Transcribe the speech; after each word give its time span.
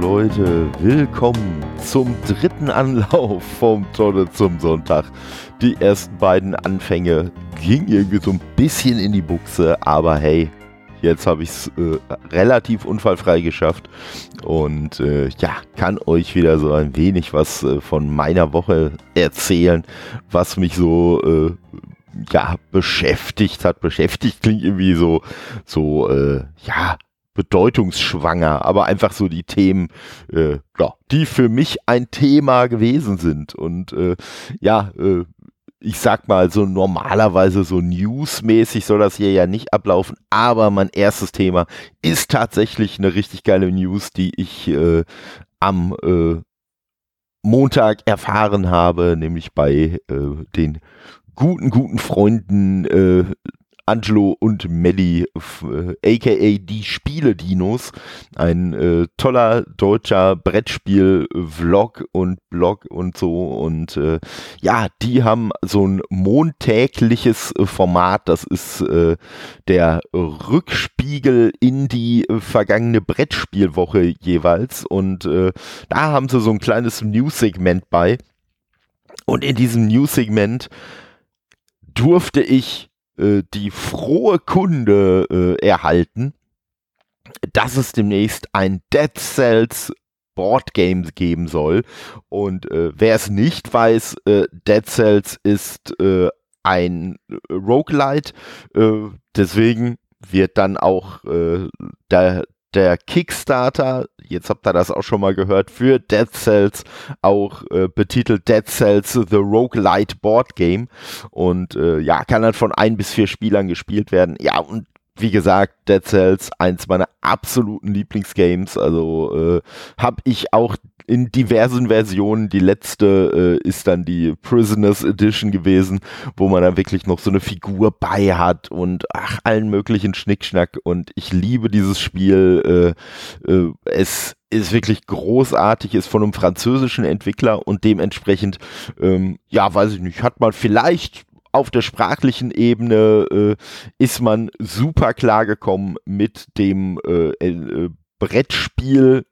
Leute, 0.00 0.68
willkommen 0.80 1.64
zum 1.82 2.14
dritten 2.26 2.68
Anlauf 2.68 3.42
vom 3.58 3.86
Tonne 3.92 4.30
zum 4.30 4.60
Sonntag. 4.60 5.06
Die 5.62 5.74
ersten 5.80 6.16
beiden 6.18 6.54
Anfänge 6.54 7.30
gingen 7.62 7.88
irgendwie 7.88 8.20
so 8.22 8.32
ein 8.32 8.40
bisschen 8.56 8.98
in 8.98 9.12
die 9.12 9.22
Buchse, 9.22 9.80
aber 9.82 10.18
hey, 10.18 10.50
jetzt 11.00 11.26
habe 11.26 11.42
ich 11.44 11.48
es 11.48 11.68
äh, 11.78 11.98
relativ 12.30 12.84
unfallfrei 12.84 13.40
geschafft 13.40 13.88
und 14.44 15.00
äh, 15.00 15.28
ja, 15.38 15.56
kann 15.76 15.98
euch 16.04 16.34
wieder 16.34 16.58
so 16.58 16.72
ein 16.72 16.94
wenig 16.94 17.32
was 17.32 17.62
äh, 17.62 17.80
von 17.80 18.14
meiner 18.14 18.52
Woche 18.52 18.92
erzählen, 19.14 19.84
was 20.30 20.56
mich 20.56 20.74
so 20.74 21.22
äh, 21.22 21.54
ja, 22.32 22.56
beschäftigt 22.70 23.64
hat. 23.64 23.80
Beschäftigt 23.80 24.42
klingt 24.42 24.62
irgendwie 24.62 24.94
so, 24.94 25.22
so, 25.64 26.08
äh, 26.10 26.44
ja, 26.64 26.98
bedeutungsschwanger, 27.36 28.64
aber 28.64 28.86
einfach 28.86 29.12
so 29.12 29.28
die 29.28 29.44
Themen, 29.44 29.88
äh, 30.32 30.58
ja, 30.78 30.94
die 31.10 31.26
für 31.26 31.48
mich 31.48 31.78
ein 31.86 32.10
Thema 32.10 32.66
gewesen 32.66 33.18
sind. 33.18 33.54
Und 33.54 33.92
äh, 33.92 34.16
ja, 34.60 34.92
äh, 34.98 35.24
ich 35.78 35.98
sag 35.98 36.26
mal, 36.26 36.50
so 36.50 36.64
normalerweise 36.64 37.62
so 37.62 37.80
newsmäßig 37.80 38.84
soll 38.84 38.98
das 38.98 39.16
hier 39.16 39.32
ja 39.32 39.46
nicht 39.46 39.72
ablaufen, 39.72 40.16
aber 40.30 40.70
mein 40.70 40.88
erstes 40.92 41.32
Thema 41.32 41.66
ist 42.02 42.30
tatsächlich 42.30 42.98
eine 42.98 43.14
richtig 43.14 43.44
geile 43.44 43.70
News, 43.70 44.10
die 44.10 44.32
ich 44.36 44.68
äh, 44.68 45.04
am 45.60 45.94
äh, 46.02 46.40
Montag 47.42 48.00
erfahren 48.06 48.70
habe, 48.70 49.16
nämlich 49.16 49.52
bei 49.52 50.00
äh, 50.08 50.44
den 50.56 50.80
guten, 51.36 51.70
guten 51.70 51.98
Freunden 51.98 52.84
äh, 52.86 53.24
Angelo 53.86 54.36
und 54.40 54.68
Melly, 54.68 55.26
äh, 55.62 56.16
aka 56.16 56.58
die 56.58 56.82
Spiele-Dinos. 56.82 57.92
Ein 58.34 58.74
äh, 58.74 59.06
toller 59.16 59.62
deutscher 59.62 60.34
Brettspiel-Vlog 60.34 62.04
und 62.10 62.40
Blog 62.50 62.86
und 62.90 63.16
so. 63.16 63.46
Und 63.46 63.96
äh, 63.96 64.18
ja, 64.60 64.88
die 65.02 65.22
haben 65.22 65.50
so 65.62 65.86
ein 65.86 66.02
montägliches 66.10 67.52
äh, 67.52 67.64
Format. 67.64 68.28
Das 68.28 68.42
ist 68.42 68.80
äh, 68.80 69.16
der 69.68 70.00
Rückspiegel 70.12 71.52
in 71.60 71.86
die 71.86 72.28
äh, 72.28 72.40
vergangene 72.40 73.00
Brettspielwoche 73.00 74.14
jeweils. 74.20 74.84
Und 74.84 75.24
äh, 75.26 75.52
da 75.88 75.96
haben 75.96 76.28
sie 76.28 76.40
so 76.40 76.50
ein 76.50 76.58
kleines 76.58 77.02
News-Segment 77.02 77.88
bei. 77.88 78.18
Und 79.26 79.44
in 79.44 79.54
diesem 79.54 79.86
News-Segment 79.86 80.68
durfte 81.94 82.42
ich 82.42 82.90
äh, 83.18 83.42
die 83.54 83.70
frohe 83.70 84.38
Kunde 84.38 85.26
äh, 85.60 85.66
erhalten, 85.66 86.34
dass 87.52 87.76
es 87.76 87.92
demnächst 87.92 88.48
ein 88.52 88.82
Dead 88.92 89.16
Cells 89.16 89.92
Boardgame 90.36 91.08
geben 91.14 91.48
soll. 91.48 91.82
Und 92.28 92.70
äh, 92.70 92.92
wer 92.94 93.16
es 93.16 93.28
nicht 93.28 93.72
weiß, 93.72 94.16
äh, 94.26 94.44
Dead 94.52 94.86
Cells 94.86 95.40
ist 95.42 95.98
äh, 95.98 96.28
ein 96.62 97.16
Roguelite. 97.50 98.32
Deswegen 99.36 99.98
wird 100.28 100.58
dann 100.58 100.76
auch 100.76 101.20
der, 102.10 102.42
der 102.76 102.98
Kickstarter, 102.98 104.06
jetzt 104.22 104.50
habt 104.50 104.66
ihr 104.66 104.72
das 104.72 104.90
auch 104.90 105.02
schon 105.02 105.20
mal 105.20 105.34
gehört, 105.34 105.70
für 105.70 105.98
Dead 105.98 106.30
Cells 106.30 106.84
auch 107.22 107.62
äh, 107.70 107.88
betitelt 107.88 108.46
Dead 108.48 108.66
Cells 108.68 109.12
The 109.14 109.36
Roguelite 109.36 110.16
Board 110.16 110.54
Game. 110.54 110.88
Und 111.30 111.74
äh, 111.74 111.98
ja, 111.98 112.24
kann 112.24 112.42
dann 112.42 112.52
von 112.52 112.72
ein 112.72 112.96
bis 112.96 113.12
vier 113.12 113.26
Spielern 113.26 113.66
gespielt 113.66 114.12
werden. 114.12 114.36
Ja, 114.40 114.58
und 114.58 114.86
wie 115.18 115.30
gesagt, 115.30 115.88
Dead 115.88 116.04
Cells, 116.04 116.50
eins 116.58 116.88
meiner 116.88 117.08
absoluten 117.20 117.92
Lieblingsgames. 117.92 118.78
Also 118.78 119.34
äh, 119.34 119.62
habe 119.98 120.16
ich 120.24 120.52
auch 120.52 120.76
in 121.06 121.30
diversen 121.30 121.88
Versionen. 121.88 122.48
Die 122.48 122.58
letzte 122.58 123.60
äh, 123.64 123.68
ist 123.68 123.86
dann 123.86 124.04
die 124.04 124.34
Prisoners 124.42 125.04
Edition 125.04 125.50
gewesen, 125.50 126.00
wo 126.36 126.48
man 126.48 126.62
dann 126.62 126.76
wirklich 126.76 127.06
noch 127.06 127.18
so 127.18 127.30
eine 127.30 127.40
Figur 127.40 127.92
bei 127.98 128.34
hat 128.34 128.70
und 128.70 129.04
ach, 129.12 129.38
allen 129.44 129.70
möglichen 129.70 130.14
Schnickschnack. 130.14 130.78
Und 130.84 131.10
ich 131.14 131.32
liebe 131.32 131.70
dieses 131.70 132.00
Spiel. 132.00 132.94
Äh, 133.46 133.50
äh, 133.50 133.72
es 133.84 134.36
ist 134.50 134.72
wirklich 134.72 135.06
großartig, 135.06 135.94
ist 135.94 136.06
von 136.06 136.22
einem 136.22 136.32
französischen 136.32 137.04
Entwickler 137.04 137.66
und 137.66 137.84
dementsprechend, 137.84 138.58
ähm, 139.00 139.38
ja, 139.48 139.72
weiß 139.72 139.92
ich 139.92 140.00
nicht, 140.00 140.22
hat 140.22 140.40
man 140.40 140.52
vielleicht 140.52 141.26
auf 141.52 141.70
der 141.70 141.82
sprachlichen 141.82 142.50
Ebene 142.50 143.26
äh, 143.30 143.56
ist 143.98 144.20
man 144.20 144.50
super 144.58 145.14
klar 145.14 145.46
gekommen 145.46 145.96
mit 146.04 146.46
dem 146.58 146.98
äh, 147.06 147.30
äh, 147.30 147.90
Brettspiel, 148.18 149.26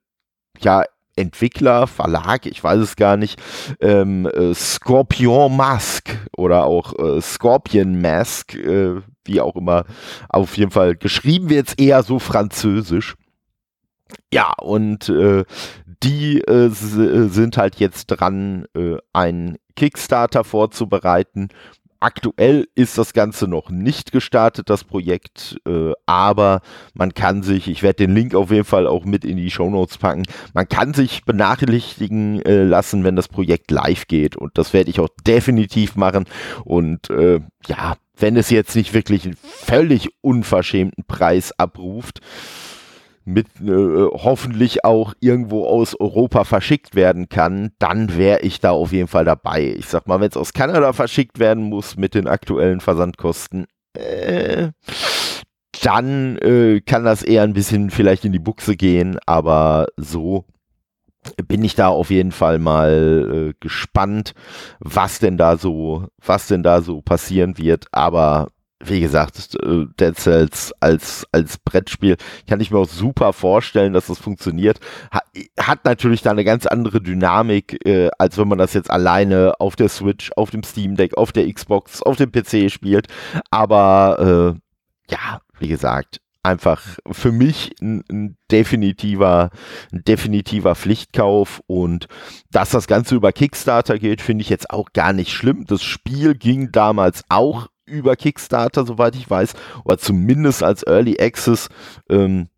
ja, 0.60 0.84
Entwickler, 1.16 1.86
Verlag, 1.86 2.46
ich 2.46 2.62
weiß 2.62 2.80
es 2.80 2.96
gar 2.96 3.16
nicht, 3.16 3.40
ähm, 3.80 4.26
äh, 4.26 4.52
Scorpion 4.52 5.56
Mask 5.56 6.10
oder 6.36 6.64
auch 6.64 6.98
äh, 6.98 7.20
Scorpion 7.20 8.00
Mask, 8.00 8.54
äh, 8.54 9.00
wie 9.24 9.40
auch 9.40 9.54
immer, 9.54 9.84
auf 10.28 10.56
jeden 10.56 10.72
Fall 10.72 10.96
geschrieben 10.96 11.50
wird 11.50 11.68
es 11.68 11.74
eher 11.74 12.02
so 12.02 12.18
französisch. 12.18 13.14
Ja, 14.32 14.52
und 14.60 15.08
äh, 15.08 15.44
die 16.02 16.40
äh, 16.40 16.68
sind 16.70 17.56
halt 17.56 17.76
jetzt 17.76 18.06
dran, 18.06 18.66
äh, 18.76 18.96
einen 19.12 19.56
Kickstarter 19.76 20.44
vorzubereiten 20.44 21.48
Aktuell 22.04 22.68
ist 22.74 22.98
das 22.98 23.14
Ganze 23.14 23.48
noch 23.48 23.70
nicht 23.70 24.12
gestartet, 24.12 24.68
das 24.68 24.84
Projekt, 24.84 25.58
äh, 25.66 25.92
aber 26.04 26.60
man 26.92 27.14
kann 27.14 27.42
sich, 27.42 27.66
ich 27.66 27.82
werde 27.82 28.06
den 28.06 28.14
Link 28.14 28.34
auf 28.34 28.50
jeden 28.50 28.66
Fall 28.66 28.86
auch 28.86 29.06
mit 29.06 29.24
in 29.24 29.38
die 29.38 29.50
Show 29.50 29.70
Notes 29.70 29.96
packen, 29.96 30.24
man 30.52 30.68
kann 30.68 30.92
sich 30.92 31.24
benachrichtigen 31.24 32.42
äh, 32.42 32.62
lassen, 32.62 33.04
wenn 33.04 33.16
das 33.16 33.28
Projekt 33.28 33.70
live 33.70 34.06
geht 34.06 34.36
und 34.36 34.58
das 34.58 34.74
werde 34.74 34.90
ich 34.90 35.00
auch 35.00 35.08
definitiv 35.26 35.96
machen 35.96 36.26
und 36.66 37.08
äh, 37.08 37.40
ja, 37.68 37.94
wenn 38.18 38.36
es 38.36 38.50
jetzt 38.50 38.76
nicht 38.76 38.92
wirklich 38.92 39.24
einen 39.24 39.38
völlig 39.42 40.10
unverschämten 40.20 41.04
Preis 41.06 41.58
abruft, 41.58 42.20
mit 43.24 43.46
äh, 43.60 43.70
hoffentlich 44.12 44.84
auch 44.84 45.14
irgendwo 45.20 45.66
aus 45.66 45.98
Europa 45.98 46.44
verschickt 46.44 46.94
werden 46.94 47.28
kann, 47.28 47.72
dann 47.78 48.16
wäre 48.16 48.40
ich 48.40 48.60
da 48.60 48.70
auf 48.70 48.92
jeden 48.92 49.08
Fall 49.08 49.24
dabei. 49.24 49.74
Ich 49.78 49.86
sag 49.88 50.06
mal, 50.06 50.20
wenn 50.20 50.28
es 50.28 50.36
aus 50.36 50.52
Kanada 50.52 50.92
verschickt 50.92 51.38
werden 51.38 51.64
muss 51.64 51.96
mit 51.96 52.14
den 52.14 52.28
aktuellen 52.28 52.80
Versandkosten, 52.80 53.66
äh, 53.94 54.68
dann 55.82 56.38
äh, 56.38 56.80
kann 56.80 57.04
das 57.04 57.22
eher 57.22 57.42
ein 57.42 57.54
bisschen 57.54 57.90
vielleicht 57.90 58.24
in 58.24 58.32
die 58.32 58.38
Buchse 58.38 58.76
gehen, 58.76 59.18
aber 59.26 59.86
so 59.96 60.44
bin 61.48 61.64
ich 61.64 61.74
da 61.74 61.88
auf 61.88 62.10
jeden 62.10 62.32
Fall 62.32 62.58
mal 62.58 63.50
äh, 63.50 63.54
gespannt, 63.60 64.34
was 64.80 65.18
denn 65.18 65.38
da 65.38 65.56
so, 65.56 66.06
was 66.24 66.48
denn 66.48 66.62
da 66.62 66.82
so 66.82 67.00
passieren 67.00 67.58
wird. 67.58 67.86
Aber 67.92 68.48
wie 68.84 69.00
gesagt, 69.00 69.54
äh, 69.62 69.86
Dead 69.98 70.16
Cells 70.16 70.72
als, 70.80 71.26
als 71.32 71.58
Brettspiel 71.58 72.16
kann 72.48 72.60
ich 72.60 72.70
mir 72.70 72.78
auch 72.78 72.88
super 72.88 73.32
vorstellen, 73.32 73.92
dass 73.92 74.06
das 74.06 74.18
funktioniert. 74.18 74.80
Hat, 75.58 75.84
natürlich 75.84 76.22
da 76.22 76.30
eine 76.30 76.44
ganz 76.44 76.66
andere 76.66 77.00
Dynamik, 77.00 77.84
äh, 77.86 78.10
als 78.18 78.38
wenn 78.38 78.48
man 78.48 78.58
das 78.58 78.74
jetzt 78.74 78.90
alleine 78.90 79.54
auf 79.60 79.76
der 79.76 79.88
Switch, 79.88 80.30
auf 80.36 80.50
dem 80.50 80.62
Steam 80.62 80.96
Deck, 80.96 81.16
auf 81.16 81.32
der 81.32 81.52
Xbox, 81.52 82.02
auf 82.02 82.16
dem 82.16 82.32
PC 82.32 82.70
spielt. 82.70 83.08
Aber 83.50 84.54
äh, 84.56 85.12
ja, 85.12 85.40
wie 85.58 85.68
gesagt, 85.68 86.20
einfach 86.44 86.82
für 87.10 87.32
mich 87.32 87.72
ein, 87.80 88.04
ein, 88.10 88.36
definitiver, 88.50 89.50
ein 89.92 90.04
definitiver 90.04 90.74
Pflichtkauf 90.74 91.62
und 91.66 92.06
dass 92.50 92.70
das 92.70 92.86
Ganze 92.86 93.14
über 93.16 93.32
Kickstarter 93.32 93.98
geht, 93.98 94.20
finde 94.20 94.42
ich 94.42 94.50
jetzt 94.50 94.70
auch 94.70 94.92
gar 94.92 95.12
nicht 95.12 95.32
schlimm. 95.32 95.64
Das 95.66 95.82
Spiel 95.82 96.34
ging 96.34 96.70
damals 96.70 97.24
auch 97.28 97.68
über 97.86 98.16
Kickstarter, 98.16 98.84
soweit 98.84 99.16
ich 99.16 99.28
weiß, 99.28 99.54
oder 99.84 99.98
zumindest 99.98 100.62
als 100.62 100.82
Early 100.86 101.18
Access. 101.20 101.68
Ähm, 102.08 102.48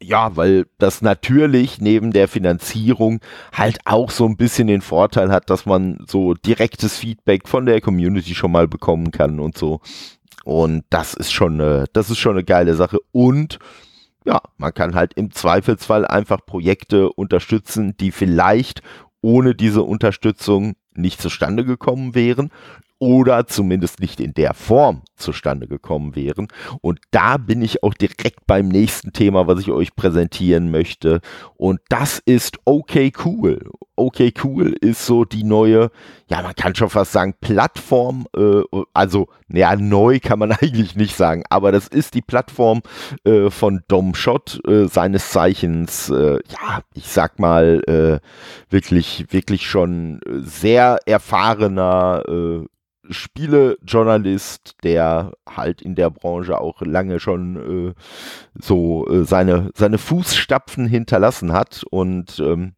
ja, 0.00 0.36
weil 0.36 0.66
das 0.78 1.02
natürlich 1.02 1.80
neben 1.80 2.12
der 2.12 2.28
Finanzierung 2.28 3.20
halt 3.52 3.78
auch 3.84 4.10
so 4.10 4.24
ein 4.26 4.36
bisschen 4.36 4.68
den 4.68 4.82
Vorteil 4.82 5.30
hat, 5.32 5.50
dass 5.50 5.66
man 5.66 6.04
so 6.06 6.34
direktes 6.34 6.96
Feedback 6.96 7.48
von 7.48 7.66
der 7.66 7.80
Community 7.80 8.34
schon 8.34 8.52
mal 8.52 8.68
bekommen 8.68 9.10
kann 9.10 9.40
und 9.40 9.58
so. 9.58 9.80
Und 10.44 10.84
das 10.90 11.14
ist 11.14 11.32
schon 11.32 11.60
eine, 11.60 11.86
das 11.92 12.10
ist 12.10 12.18
schon 12.18 12.32
eine 12.32 12.44
geile 12.44 12.74
Sache. 12.76 12.98
Und 13.10 13.58
ja, 14.24 14.40
man 14.58 14.72
kann 14.72 14.94
halt 14.94 15.14
im 15.14 15.32
Zweifelsfall 15.32 16.06
einfach 16.06 16.46
Projekte 16.46 17.12
unterstützen, 17.12 17.96
die 17.96 18.12
vielleicht 18.12 18.80
ohne 19.22 19.54
diese 19.54 19.82
Unterstützung 19.82 20.76
nicht 20.94 21.20
zustande 21.20 21.64
gekommen 21.64 22.14
wären 22.14 22.50
oder 23.04 23.46
zumindest 23.46 24.00
nicht 24.00 24.18
in 24.18 24.32
der 24.32 24.54
Form 24.54 25.02
zustande 25.14 25.68
gekommen 25.68 26.16
wären. 26.16 26.48
Und 26.80 27.00
da 27.10 27.36
bin 27.36 27.60
ich 27.60 27.82
auch 27.82 27.92
direkt 27.92 28.46
beim 28.46 28.68
nächsten 28.68 29.12
Thema, 29.12 29.46
was 29.46 29.60
ich 29.60 29.70
euch 29.70 29.94
präsentieren 29.94 30.70
möchte. 30.70 31.20
Und 31.56 31.80
das 31.90 32.18
ist 32.24 32.58
okay 32.64 33.12
cool. 33.26 33.60
okay, 33.96 34.32
cool 34.42 34.74
ist 34.80 35.06
so 35.06 35.24
die 35.24 35.44
neue, 35.44 35.90
ja, 36.28 36.42
man 36.42 36.54
kann 36.56 36.74
schon 36.74 36.90
fast 36.90 37.12
sagen, 37.12 37.34
Plattform, 37.40 38.26
äh, 38.36 38.62
also, 38.92 39.28
ja, 39.48 39.76
neu 39.76 40.18
kann 40.18 40.38
man 40.38 40.50
eigentlich 40.60 40.96
nicht 40.96 41.14
sagen, 41.14 41.44
aber 41.48 41.70
das 41.70 41.86
ist 41.86 42.14
die 42.14 42.22
Plattform 42.22 42.82
äh, 43.24 43.50
von 43.50 43.82
Dom 43.86 44.14
Schott, 44.14 44.60
äh, 44.66 44.86
seines 44.86 45.30
Zeichens, 45.30 46.10
äh, 46.10 46.38
ja, 46.48 46.80
ich 46.94 47.06
sag 47.06 47.38
mal, 47.38 47.82
äh, 47.86 48.72
wirklich, 48.72 49.26
wirklich 49.30 49.68
schon 49.68 50.20
sehr 50.26 50.98
erfahrener 51.06 52.24
äh, 52.26 52.64
Spielejournalist, 53.10 54.76
der 54.82 55.32
halt 55.48 55.82
in 55.82 55.94
der 55.94 56.10
Branche 56.10 56.58
auch 56.58 56.80
lange 56.82 57.20
schon 57.20 57.90
äh, 57.90 57.94
so 58.60 59.06
äh, 59.08 59.24
seine, 59.24 59.70
seine 59.74 59.98
Fußstapfen 59.98 60.86
hinterlassen 60.86 61.52
hat 61.52 61.84
und 61.90 62.38
ähm, 62.40 62.74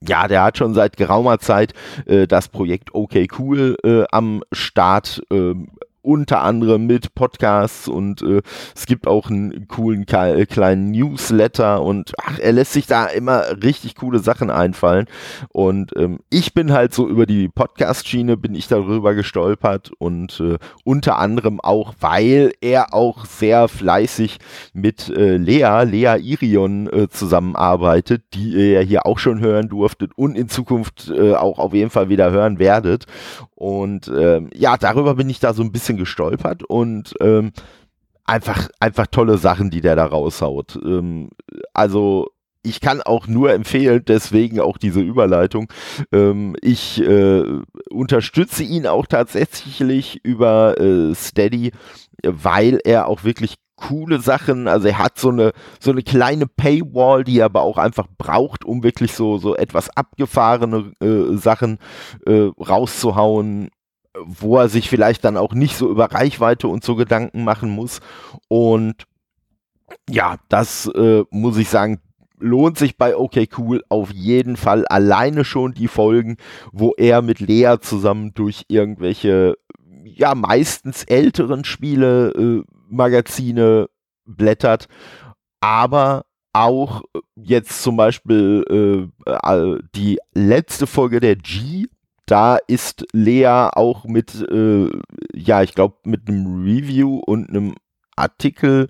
ja, 0.00 0.28
der 0.28 0.42
hat 0.44 0.58
schon 0.58 0.74
seit 0.74 0.96
geraumer 0.96 1.38
Zeit 1.38 1.72
äh, 2.06 2.26
das 2.26 2.48
Projekt 2.48 2.94
OK 2.94 3.16
Cool 3.38 3.76
äh, 3.84 4.04
am 4.10 4.42
Start. 4.52 5.22
Äh, 5.30 5.54
unter 6.02 6.42
anderem 6.42 6.86
mit 6.86 7.14
Podcasts 7.14 7.88
und 7.88 8.22
äh, 8.22 8.42
es 8.74 8.86
gibt 8.86 9.06
auch 9.06 9.30
einen 9.30 9.68
coolen 9.68 10.06
kleinen 10.06 10.90
Newsletter 10.90 11.82
und 11.82 12.12
ach, 12.18 12.38
er 12.38 12.52
lässt 12.52 12.72
sich 12.72 12.86
da 12.86 13.06
immer 13.06 13.44
richtig 13.62 13.96
coole 13.96 14.18
Sachen 14.20 14.50
einfallen. 14.50 15.06
Und 15.50 15.92
ähm, 15.96 16.20
ich 16.30 16.54
bin 16.54 16.72
halt 16.72 16.94
so 16.94 17.08
über 17.08 17.26
die 17.26 17.48
Podcast-Schiene 17.48 18.36
bin 18.36 18.54
ich 18.54 18.68
darüber 18.68 19.14
gestolpert 19.14 19.90
und 19.98 20.40
äh, 20.40 20.58
unter 20.84 21.18
anderem 21.18 21.60
auch, 21.60 21.94
weil 22.00 22.52
er 22.60 22.94
auch 22.94 23.26
sehr 23.26 23.68
fleißig 23.68 24.38
mit 24.72 25.08
äh, 25.10 25.36
Lea, 25.36 25.84
Lea 25.84 26.16
Irion 26.20 26.88
äh, 26.92 27.08
zusammenarbeitet, 27.08 28.22
die 28.34 28.50
ihr 28.50 28.72
ja 28.72 28.80
hier 28.80 29.06
auch 29.06 29.18
schon 29.18 29.40
hören 29.40 29.68
durftet 29.68 30.12
und 30.16 30.36
in 30.36 30.48
Zukunft 30.48 31.10
äh, 31.10 31.34
auch 31.34 31.58
auf 31.58 31.74
jeden 31.74 31.90
Fall 31.90 32.08
wieder 32.08 32.30
hören 32.30 32.58
werdet. 32.58 33.06
Und 33.54 34.08
ähm, 34.16 34.50
ja, 34.54 34.76
darüber 34.76 35.16
bin 35.16 35.28
ich 35.28 35.40
da 35.40 35.52
so 35.52 35.62
ein 35.62 35.72
bisschen 35.72 35.97
gestolpert 35.98 36.64
und 36.64 37.14
ähm, 37.20 37.52
einfach, 38.24 38.68
einfach 38.80 39.06
tolle 39.08 39.38
Sachen, 39.38 39.70
die 39.70 39.80
der 39.80 39.96
da 39.96 40.06
raushaut. 40.06 40.78
Ähm, 40.82 41.30
also 41.74 42.28
ich 42.62 42.80
kann 42.80 43.02
auch 43.02 43.26
nur 43.26 43.52
empfehlen, 43.52 44.02
deswegen 44.06 44.60
auch 44.60 44.78
diese 44.78 45.00
Überleitung. 45.00 45.72
Ähm, 46.12 46.56
ich 46.60 47.00
äh, 47.00 47.44
unterstütze 47.90 48.62
ihn 48.62 48.86
auch 48.86 49.06
tatsächlich 49.06 50.20
über 50.24 50.78
äh, 50.80 51.14
Steady, 51.14 51.72
weil 52.24 52.80
er 52.84 53.06
auch 53.06 53.24
wirklich 53.24 53.54
coole 53.76 54.20
Sachen, 54.20 54.66
also 54.66 54.88
er 54.88 54.98
hat 54.98 55.20
so 55.20 55.30
eine 55.30 55.52
so 55.78 55.92
eine 55.92 56.02
kleine 56.02 56.46
Paywall, 56.48 57.22
die 57.22 57.38
er 57.38 57.44
aber 57.44 57.62
auch 57.62 57.78
einfach 57.78 58.08
braucht, 58.18 58.64
um 58.64 58.82
wirklich 58.82 59.12
so 59.12 59.38
so 59.38 59.54
etwas 59.54 59.88
abgefahrene 59.90 60.92
äh, 61.00 61.36
Sachen 61.36 61.78
äh, 62.26 62.50
rauszuhauen 62.58 63.70
wo 64.24 64.58
er 64.58 64.68
sich 64.68 64.88
vielleicht 64.88 65.24
dann 65.24 65.36
auch 65.36 65.52
nicht 65.54 65.76
so 65.76 65.90
über 65.90 66.12
Reichweite 66.12 66.68
und 66.68 66.84
so 66.84 66.96
Gedanken 66.96 67.44
machen 67.44 67.70
muss. 67.70 68.00
Und 68.48 69.06
ja, 70.08 70.36
das 70.48 70.86
äh, 70.94 71.24
muss 71.30 71.56
ich 71.56 71.68
sagen, 71.68 72.00
lohnt 72.38 72.78
sich 72.78 72.96
bei 72.96 73.16
OK 73.16 73.36
Cool 73.56 73.82
auf 73.88 74.12
jeden 74.12 74.56
Fall 74.56 74.86
alleine 74.86 75.44
schon 75.44 75.74
die 75.74 75.88
Folgen, 75.88 76.36
wo 76.72 76.94
er 76.96 77.22
mit 77.22 77.40
Lea 77.40 77.76
zusammen 77.80 78.32
durch 78.34 78.64
irgendwelche, 78.68 79.56
ja, 80.04 80.34
meistens 80.34 81.04
älteren 81.04 81.64
Spiele, 81.64 82.30
äh, 82.30 82.62
Magazine 82.88 83.88
blättert, 84.24 84.88
aber 85.60 86.24
auch 86.52 87.02
jetzt 87.36 87.82
zum 87.82 87.96
Beispiel 87.96 89.10
äh, 89.26 89.30
äh 89.32 89.78
die 89.94 90.18
letzte 90.32 90.86
Folge 90.86 91.20
der 91.20 91.36
G 91.36 91.86
da 92.30 92.58
ist 92.66 93.06
Lea 93.12 93.70
auch 93.72 94.04
mit, 94.04 94.34
äh, 94.50 94.88
ja, 95.34 95.62
ich 95.62 95.74
glaube, 95.74 95.96
mit 96.04 96.28
einem 96.28 96.62
Review 96.62 97.18
und 97.18 97.48
einem 97.48 97.74
Artikel 98.16 98.88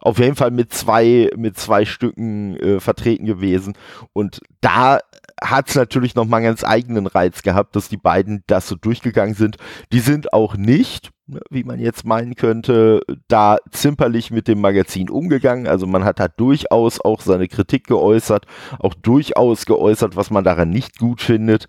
auf 0.00 0.20
jeden 0.20 0.36
Fall 0.36 0.52
mit 0.52 0.72
zwei, 0.72 1.30
mit 1.36 1.58
zwei 1.58 1.84
Stücken 1.84 2.56
äh, 2.58 2.80
vertreten 2.80 3.26
gewesen. 3.26 3.74
Und 4.12 4.40
da 4.60 5.00
hat 5.42 5.68
es 5.68 5.74
natürlich 5.74 6.14
nochmal 6.14 6.38
einen 6.38 6.46
ganz 6.46 6.62
eigenen 6.62 7.08
Reiz 7.08 7.42
gehabt, 7.42 7.74
dass 7.74 7.88
die 7.88 7.96
beiden 7.96 8.44
das 8.46 8.68
so 8.68 8.76
durchgegangen 8.76 9.34
sind. 9.34 9.56
Die 9.92 9.98
sind 10.00 10.32
auch 10.32 10.56
nicht, 10.56 11.10
ne, 11.26 11.40
wie 11.50 11.64
man 11.64 11.80
jetzt 11.80 12.06
meinen 12.06 12.36
könnte, 12.36 13.00
da 13.26 13.58
zimperlich 13.72 14.30
mit 14.30 14.46
dem 14.46 14.60
Magazin 14.60 15.10
umgegangen. 15.10 15.66
Also 15.66 15.88
man 15.88 16.04
hat 16.04 16.20
da 16.20 16.28
durchaus 16.28 17.00
auch 17.00 17.20
seine 17.20 17.48
Kritik 17.48 17.88
geäußert, 17.88 18.46
auch 18.78 18.94
durchaus 18.94 19.66
geäußert, 19.66 20.14
was 20.14 20.30
man 20.30 20.44
daran 20.44 20.70
nicht 20.70 20.98
gut 20.98 21.20
findet. 21.20 21.66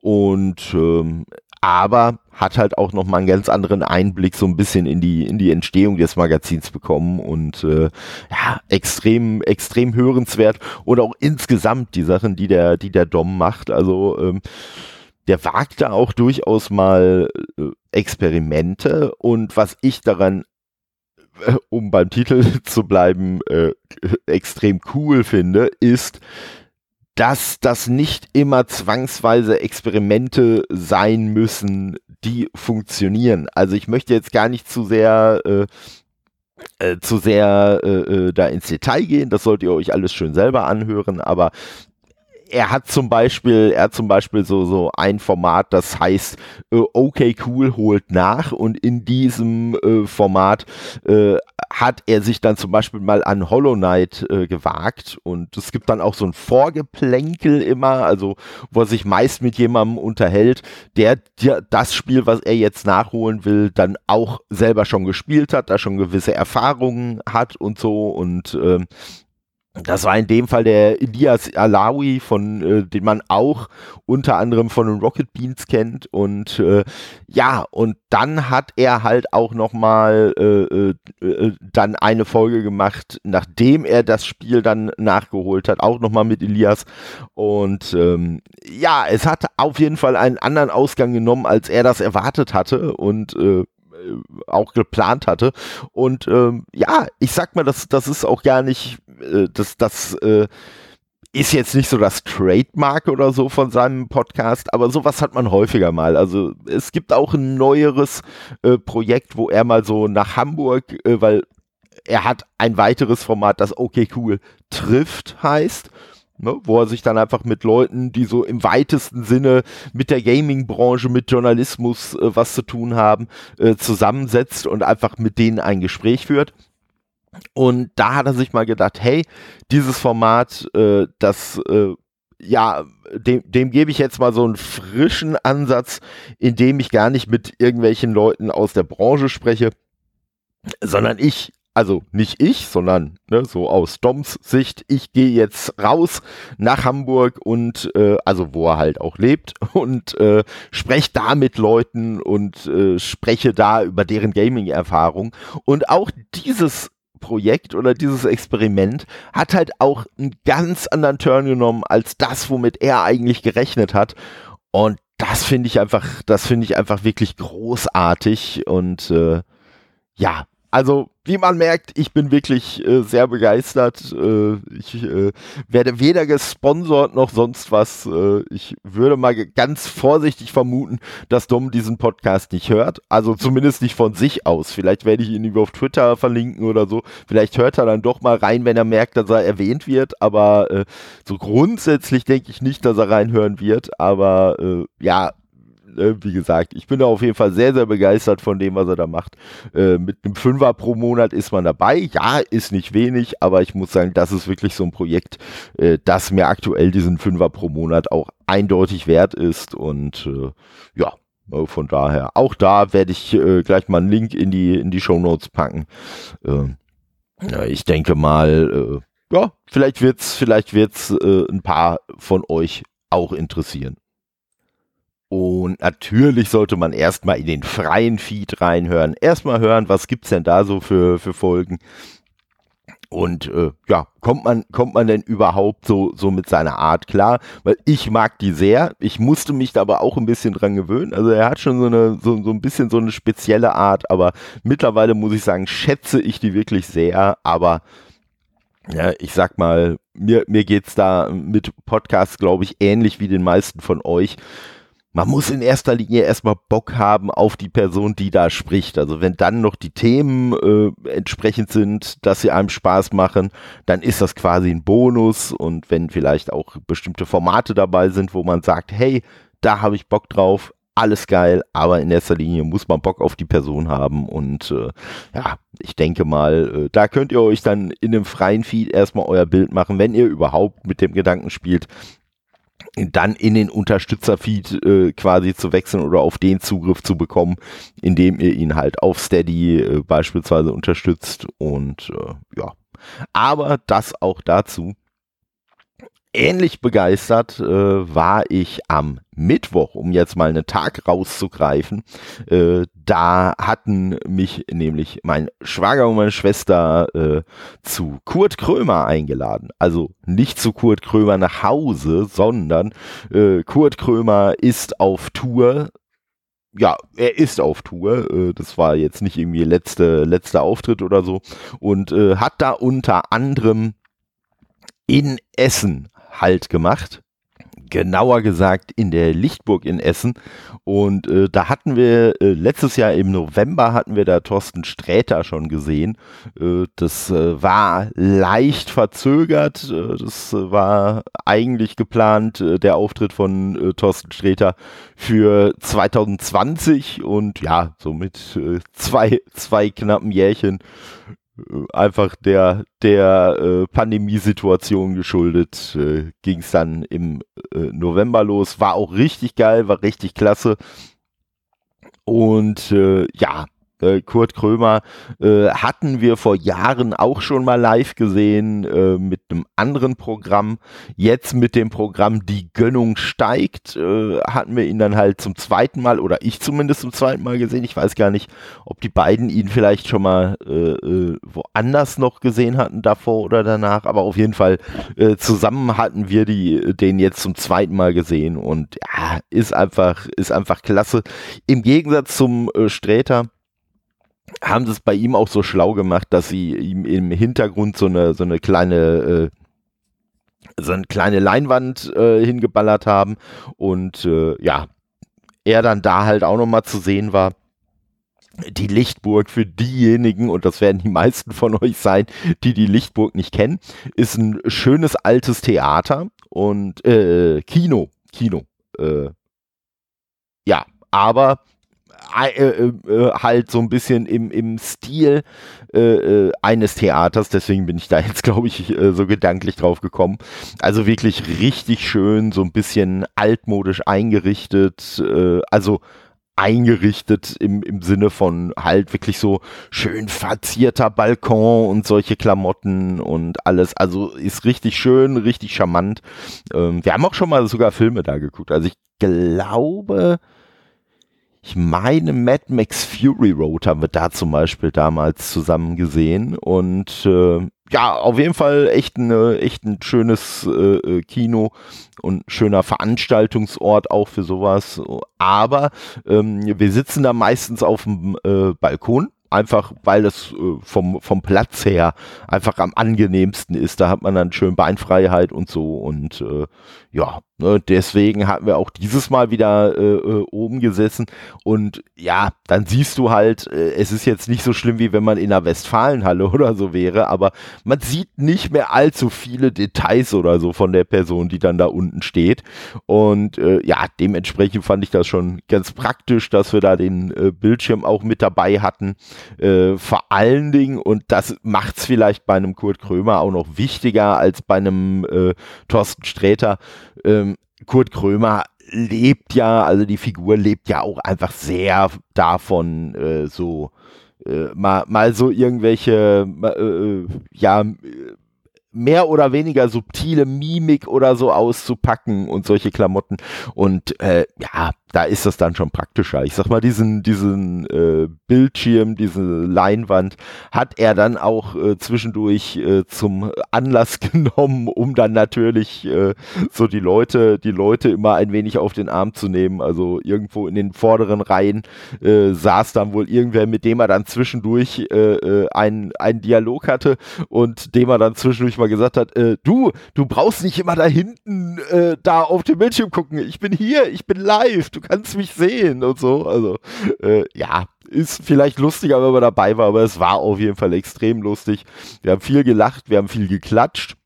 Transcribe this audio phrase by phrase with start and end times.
[0.00, 1.24] Und ähm,
[1.60, 5.26] aber hat halt auch noch mal einen ganz anderen Einblick so ein bisschen in die
[5.26, 7.90] in die Entstehung des Magazins bekommen und äh,
[8.30, 13.70] ja extrem extrem hörenswert und auch insgesamt die Sachen, die der die der Dom macht.
[13.70, 14.40] Also ähm,
[15.26, 17.28] der wagt da auch durchaus mal
[17.58, 20.44] äh, Experimente und was ich daran
[21.44, 23.72] äh, um beim Titel zu bleiben, äh,
[24.26, 26.20] extrem cool finde, ist,
[27.18, 33.48] dass das nicht immer zwangsweise Experimente sein müssen, die funktionieren.
[33.54, 35.66] Also ich möchte jetzt gar nicht zu sehr äh,
[36.78, 40.32] äh, zu sehr äh, äh da ins Detail gehen, das sollt ihr euch alles schön
[40.32, 41.50] selber anhören, aber
[42.50, 46.36] er hat zum Beispiel, er hat zum Beispiel so, so ein Format, das heißt
[46.70, 48.52] äh, Okay Cool holt nach.
[48.52, 50.66] Und in diesem äh, Format
[51.06, 51.36] äh,
[51.72, 55.18] hat er sich dann zum Beispiel mal an Hollow Knight äh, gewagt.
[55.22, 58.36] Und es gibt dann auch so ein Vorgeplänkel immer, also
[58.70, 60.62] wo er sich meist mit jemandem unterhält,
[60.96, 65.70] der, der das Spiel, was er jetzt nachholen will, dann auch selber schon gespielt hat,
[65.70, 68.10] da schon gewisse Erfahrungen hat und so.
[68.10, 68.86] Und ähm,
[69.82, 73.68] das war in dem Fall der Elias Alawi, von äh, den man auch
[74.06, 76.06] unter anderem von den Rocket Beans kennt.
[76.12, 76.84] Und äh,
[77.26, 83.20] ja, und dann hat er halt auch nochmal äh, äh, äh, dann eine Folge gemacht,
[83.24, 86.84] nachdem er das Spiel dann nachgeholt hat, auch nochmal mit Elias.
[87.34, 92.00] Und ähm, ja, es hat auf jeden Fall einen anderen Ausgang genommen, als er das
[92.00, 92.94] erwartet hatte.
[92.94, 93.64] Und äh,
[94.46, 95.52] auch geplant hatte.
[95.92, 100.14] Und ähm, ja, ich sag mal, das, das ist auch gar nicht, äh, das, das
[100.14, 100.48] äh,
[101.32, 105.50] ist jetzt nicht so das Trademark oder so von seinem Podcast, aber sowas hat man
[105.50, 106.16] häufiger mal.
[106.16, 108.22] Also es gibt auch ein neueres
[108.62, 111.42] äh, Projekt, wo er mal so nach Hamburg, äh, weil
[112.06, 115.90] er hat ein weiteres Format, das okay cool trifft heißt
[116.38, 120.22] ne, wo er sich dann einfach mit Leuten, die so im weitesten Sinne mit der
[120.22, 125.80] Gaming-Branche, mit Journalismus äh, was zu tun haben, äh, zusammensetzt und einfach mit denen ein
[125.80, 126.54] Gespräch führt.
[127.54, 129.24] Und da hat er sich mal gedacht, hey,
[129.70, 131.94] dieses Format, äh, das äh,
[132.40, 136.00] ja, dem, dem gebe ich jetzt mal so einen frischen Ansatz,
[136.38, 139.70] indem ich gar nicht mit irgendwelchen Leuten aus der Branche spreche,
[140.80, 146.22] sondern ich also nicht ich, sondern ne, so aus Doms Sicht, ich gehe jetzt raus
[146.56, 150.42] nach Hamburg und äh, also wo er halt auch lebt und äh,
[150.72, 155.30] spreche da mit Leuten und äh, spreche da über deren Gaming-Erfahrung.
[155.64, 161.82] Und auch dieses Projekt oder dieses Experiment hat halt auch einen ganz anderen Turn genommen
[161.84, 164.14] als das, womit er eigentlich gerechnet hat.
[164.70, 169.42] Und das finde ich einfach, das finde ich einfach wirklich großartig und äh,
[170.14, 174.12] ja, also wie man merkt, ich bin wirklich äh, sehr begeistert.
[174.12, 175.32] Äh, ich äh,
[175.68, 178.06] werde weder gesponsert noch sonst was.
[178.06, 180.98] Äh, ich würde mal ganz vorsichtig vermuten,
[181.28, 183.00] dass Dom diesen Podcast nicht hört.
[183.08, 184.72] Also zumindest nicht von sich aus.
[184.72, 187.02] Vielleicht werde ich ihn über auf Twitter verlinken oder so.
[187.26, 190.20] Vielleicht hört er dann doch mal rein, wenn er merkt, dass er erwähnt wird.
[190.22, 190.84] Aber äh,
[191.26, 193.98] so grundsätzlich denke ich nicht, dass er reinhören wird.
[194.00, 195.32] Aber äh, ja,
[195.96, 198.96] wie gesagt, ich bin da auf jeden Fall sehr, sehr begeistert von dem, was er
[198.96, 199.36] da macht.
[199.74, 202.08] Äh, mit einem Fünfer pro Monat ist man dabei.
[202.12, 205.38] Ja, ist nicht wenig, aber ich muss sagen, das ist wirklich so ein Projekt,
[205.78, 209.74] äh, das mir aktuell diesen Fünfer pro Monat auch eindeutig wert ist.
[209.74, 210.50] Und äh,
[210.94, 211.14] ja,
[211.52, 214.90] äh, von daher, auch da werde ich äh, gleich mal einen Link in die, in
[214.90, 215.86] die Show Notes packen.
[217.40, 219.00] ja, ich denke mal,
[219.32, 223.96] ja, vielleicht wird's, vielleicht wird's ein paar von euch auch interessieren.
[225.28, 229.14] Und natürlich sollte man erstmal in den freien Feed reinhören.
[229.20, 231.78] Erstmal hören, was gibt's denn da so für, für Folgen.
[233.10, 237.40] Und äh, ja, kommt man, kommt man denn überhaupt so, so mit seiner Art klar?
[237.62, 238.94] Weil ich mag die sehr.
[239.00, 241.14] Ich musste mich da aber auch ein bisschen dran gewöhnen.
[241.14, 244.32] Also er hat schon so eine, so, so ein bisschen so eine spezielle Art, aber
[244.62, 247.38] mittlerweile muss ich sagen, schätze ich die wirklich sehr.
[247.42, 247.80] Aber
[248.92, 253.42] ja, ich sag mal, mir, mir geht's da mit Podcasts, glaube ich, ähnlich wie den
[253.42, 254.36] meisten von euch
[255.12, 258.98] man muss in erster Linie erstmal Bock haben auf die Person, die da spricht.
[258.98, 263.50] Also wenn dann noch die Themen äh, entsprechend sind, dass sie einem Spaß machen,
[263.86, 265.52] dann ist das quasi ein Bonus.
[265.52, 269.22] Und wenn vielleicht auch bestimmte Formate dabei sind, wo man sagt, hey,
[269.60, 273.36] da habe ich Bock drauf, alles geil, aber in erster Linie muss man Bock auf
[273.36, 274.88] die Person haben und äh,
[275.32, 279.26] ja, ich denke mal, äh, da könnt ihr euch dann in einem freien Feed erstmal
[279.26, 281.86] euer Bild machen, wenn ihr überhaupt mit dem Gedanken spielt,
[282.96, 287.56] dann in den Unterstützerfeed äh, quasi zu wechseln oder auf den Zugriff zu bekommen,
[288.00, 292.72] indem ihr ihn halt auf Steady äh, beispielsweise unterstützt und äh, ja.
[293.32, 294.94] Aber das auch dazu
[296.38, 297.64] ähnlich begeistert äh,
[298.14, 302.04] war ich am Mittwoch, um jetzt mal einen Tag rauszugreifen.
[302.46, 307.42] Äh, da hatten mich nämlich mein Schwager und meine Schwester äh,
[307.82, 309.70] zu Kurt Krömer eingeladen.
[309.78, 312.94] Also nicht zu Kurt Krömer nach Hause, sondern
[313.32, 315.90] äh, Kurt Krömer ist auf Tour
[316.78, 318.30] ja, er ist auf Tour.
[318.30, 321.40] Äh, das war jetzt nicht irgendwie letzte letzter Auftritt oder so
[321.80, 323.94] und äh, hat da unter anderem
[325.06, 327.22] in Essen Halt gemacht.
[327.90, 330.34] Genauer gesagt in der Lichtburg in Essen.
[330.84, 335.42] Und äh, da hatten wir äh, letztes Jahr im November hatten wir da Thorsten Sträter
[335.42, 336.18] schon gesehen.
[336.60, 339.90] Äh, das äh, war leicht verzögert.
[339.90, 344.74] Äh, das war eigentlich geplant, äh, der Auftritt von Thorsten Sträter
[345.16, 348.58] für 2020 und ja, so mit
[348.92, 350.78] zwei, zwei knappen Jährchen
[351.92, 358.80] einfach der, der äh, Pandemiesituation geschuldet, äh, ging es dann im äh, November los.
[358.80, 360.76] War auch richtig geil, war richtig klasse.
[362.24, 363.77] Und äh, ja, äh,
[364.24, 365.00] Kurt Krömer
[365.40, 370.78] äh, hatten wir vor Jahren auch schon mal live gesehen äh, mit einem anderen Programm.
[371.16, 376.02] Jetzt mit dem Programm Die Gönnung steigt äh, hatten wir ihn dann halt zum zweiten
[376.02, 377.84] Mal oder ich zumindest zum zweiten Mal gesehen.
[377.84, 378.50] Ich weiß gar nicht,
[378.84, 383.62] ob die beiden ihn vielleicht schon mal äh, äh, woanders noch gesehen hatten davor oder
[383.62, 384.78] danach, aber auf jeden Fall
[385.38, 390.52] zusammen hatten wir die, den jetzt zum zweiten Mal gesehen und ja, ist einfach, ist
[390.52, 391.22] einfach klasse.
[391.66, 393.44] Im Gegensatz zum Sträter
[394.62, 398.06] haben sie es bei ihm auch so schlau gemacht, dass sie ihm im Hintergrund so
[398.06, 399.50] eine, so eine kleine, äh,
[400.80, 403.36] so eine kleine Leinwand äh, hingeballert haben
[403.76, 404.88] und äh, ja,
[405.64, 407.52] er dann da halt auch nochmal zu sehen war.
[408.70, 412.26] Die Lichtburg für diejenigen, und das werden die meisten von euch sein,
[412.64, 413.78] die die Lichtburg nicht kennen,
[414.16, 418.64] ist ein schönes altes Theater und äh, Kino, Kino.
[418.98, 419.30] Äh,
[420.66, 421.60] ja, aber
[422.34, 425.42] äh, äh, äh, halt so ein bisschen im, im Stil
[425.94, 427.48] äh, äh, eines Theaters.
[427.48, 430.38] Deswegen bin ich da jetzt, glaube ich, äh, so gedanklich drauf gekommen.
[430.80, 435.22] Also wirklich richtig schön, so ein bisschen altmodisch eingerichtet.
[435.70, 436.00] also
[436.58, 443.64] eingerichtet im, im Sinne von halt wirklich so schön verzierter Balkon und solche Klamotten und
[443.64, 443.96] alles.
[443.96, 446.20] Also ist richtig schön, richtig charmant.
[446.74, 448.72] Ähm, wir haben auch schon mal sogar Filme da geguckt.
[448.72, 450.40] Also ich glaube,
[451.68, 457.26] ich meine, Mad Max Fury Road haben wir da zum Beispiel damals zusammen gesehen und
[457.26, 457.60] äh,
[457.90, 461.72] ja, auf jeden Fall echt, eine, echt ein schönes äh, äh Kino
[462.22, 465.02] und schöner Veranstaltungsort auch für sowas.
[465.36, 465.90] Aber
[466.26, 471.42] ähm, wir sitzen da meistens auf dem äh, Balkon einfach weil das äh, vom, vom
[471.42, 472.14] Platz her
[472.46, 474.00] einfach am angenehmsten ist.
[474.00, 476.66] Da hat man dann schön Beinfreiheit und so und äh,
[477.18, 481.26] ja, ne, deswegen hatten wir auch dieses Mal wieder äh, äh, oben gesessen.
[481.64, 485.24] Und ja, dann siehst du halt, äh, es ist jetzt nicht so schlimm, wie wenn
[485.24, 487.50] man in der Westfalenhalle oder so wäre, aber
[487.82, 491.86] man sieht nicht mehr allzu viele Details oder so von der Person, die dann da
[491.86, 492.62] unten steht.
[493.06, 497.50] Und äh, ja, dementsprechend fand ich das schon ganz praktisch, dass wir da den äh,
[497.50, 499.16] Bildschirm auch mit dabei hatten.
[499.58, 503.76] Äh, vor allen Dingen, und das macht es vielleicht bei einem Kurt Krömer auch noch
[503.76, 505.26] wichtiger als bei einem
[505.88, 506.78] Thorsten Sträter,
[507.24, 507.56] ähm,
[507.86, 513.90] Kurt Krömer lebt ja, also die Figur lebt ja auch einfach sehr davon, äh, so
[514.46, 517.84] äh, mal, mal so irgendwelche, äh, äh ja,
[518.92, 523.36] mehr oder weniger subtile Mimik oder so auszupacken und solche Klamotten.
[523.74, 526.44] Und äh, ja, da ist das dann schon praktischer.
[526.44, 530.36] Ich sag mal, diesen, diesen äh, Bildschirm, diese Leinwand
[530.70, 536.34] hat er dann auch äh, zwischendurch äh, zum Anlass genommen, um dann natürlich äh,
[536.70, 539.80] so die Leute, die Leute immer ein wenig auf den Arm zu nehmen.
[539.80, 541.82] Also irgendwo in den vorderen Reihen
[542.20, 546.88] äh, saß dann wohl irgendwer, mit dem er dann zwischendurch äh, äh, einen, einen Dialog
[546.88, 547.16] hatte
[547.48, 551.04] und dem er dann zwischendurch mal gesagt hat, äh, du, du brauchst nicht immer da
[551.04, 553.38] hinten äh, da auf dem Bildschirm gucken.
[553.38, 556.46] Ich bin hier, ich bin live du kannst mich sehen und so.
[556.46, 556.78] Also,
[557.22, 560.92] äh, ja, ist vielleicht lustiger, wenn man dabei war, aber es war auf jeden Fall
[560.92, 561.84] extrem lustig.
[562.22, 564.16] Wir haben viel gelacht, wir haben viel geklatscht.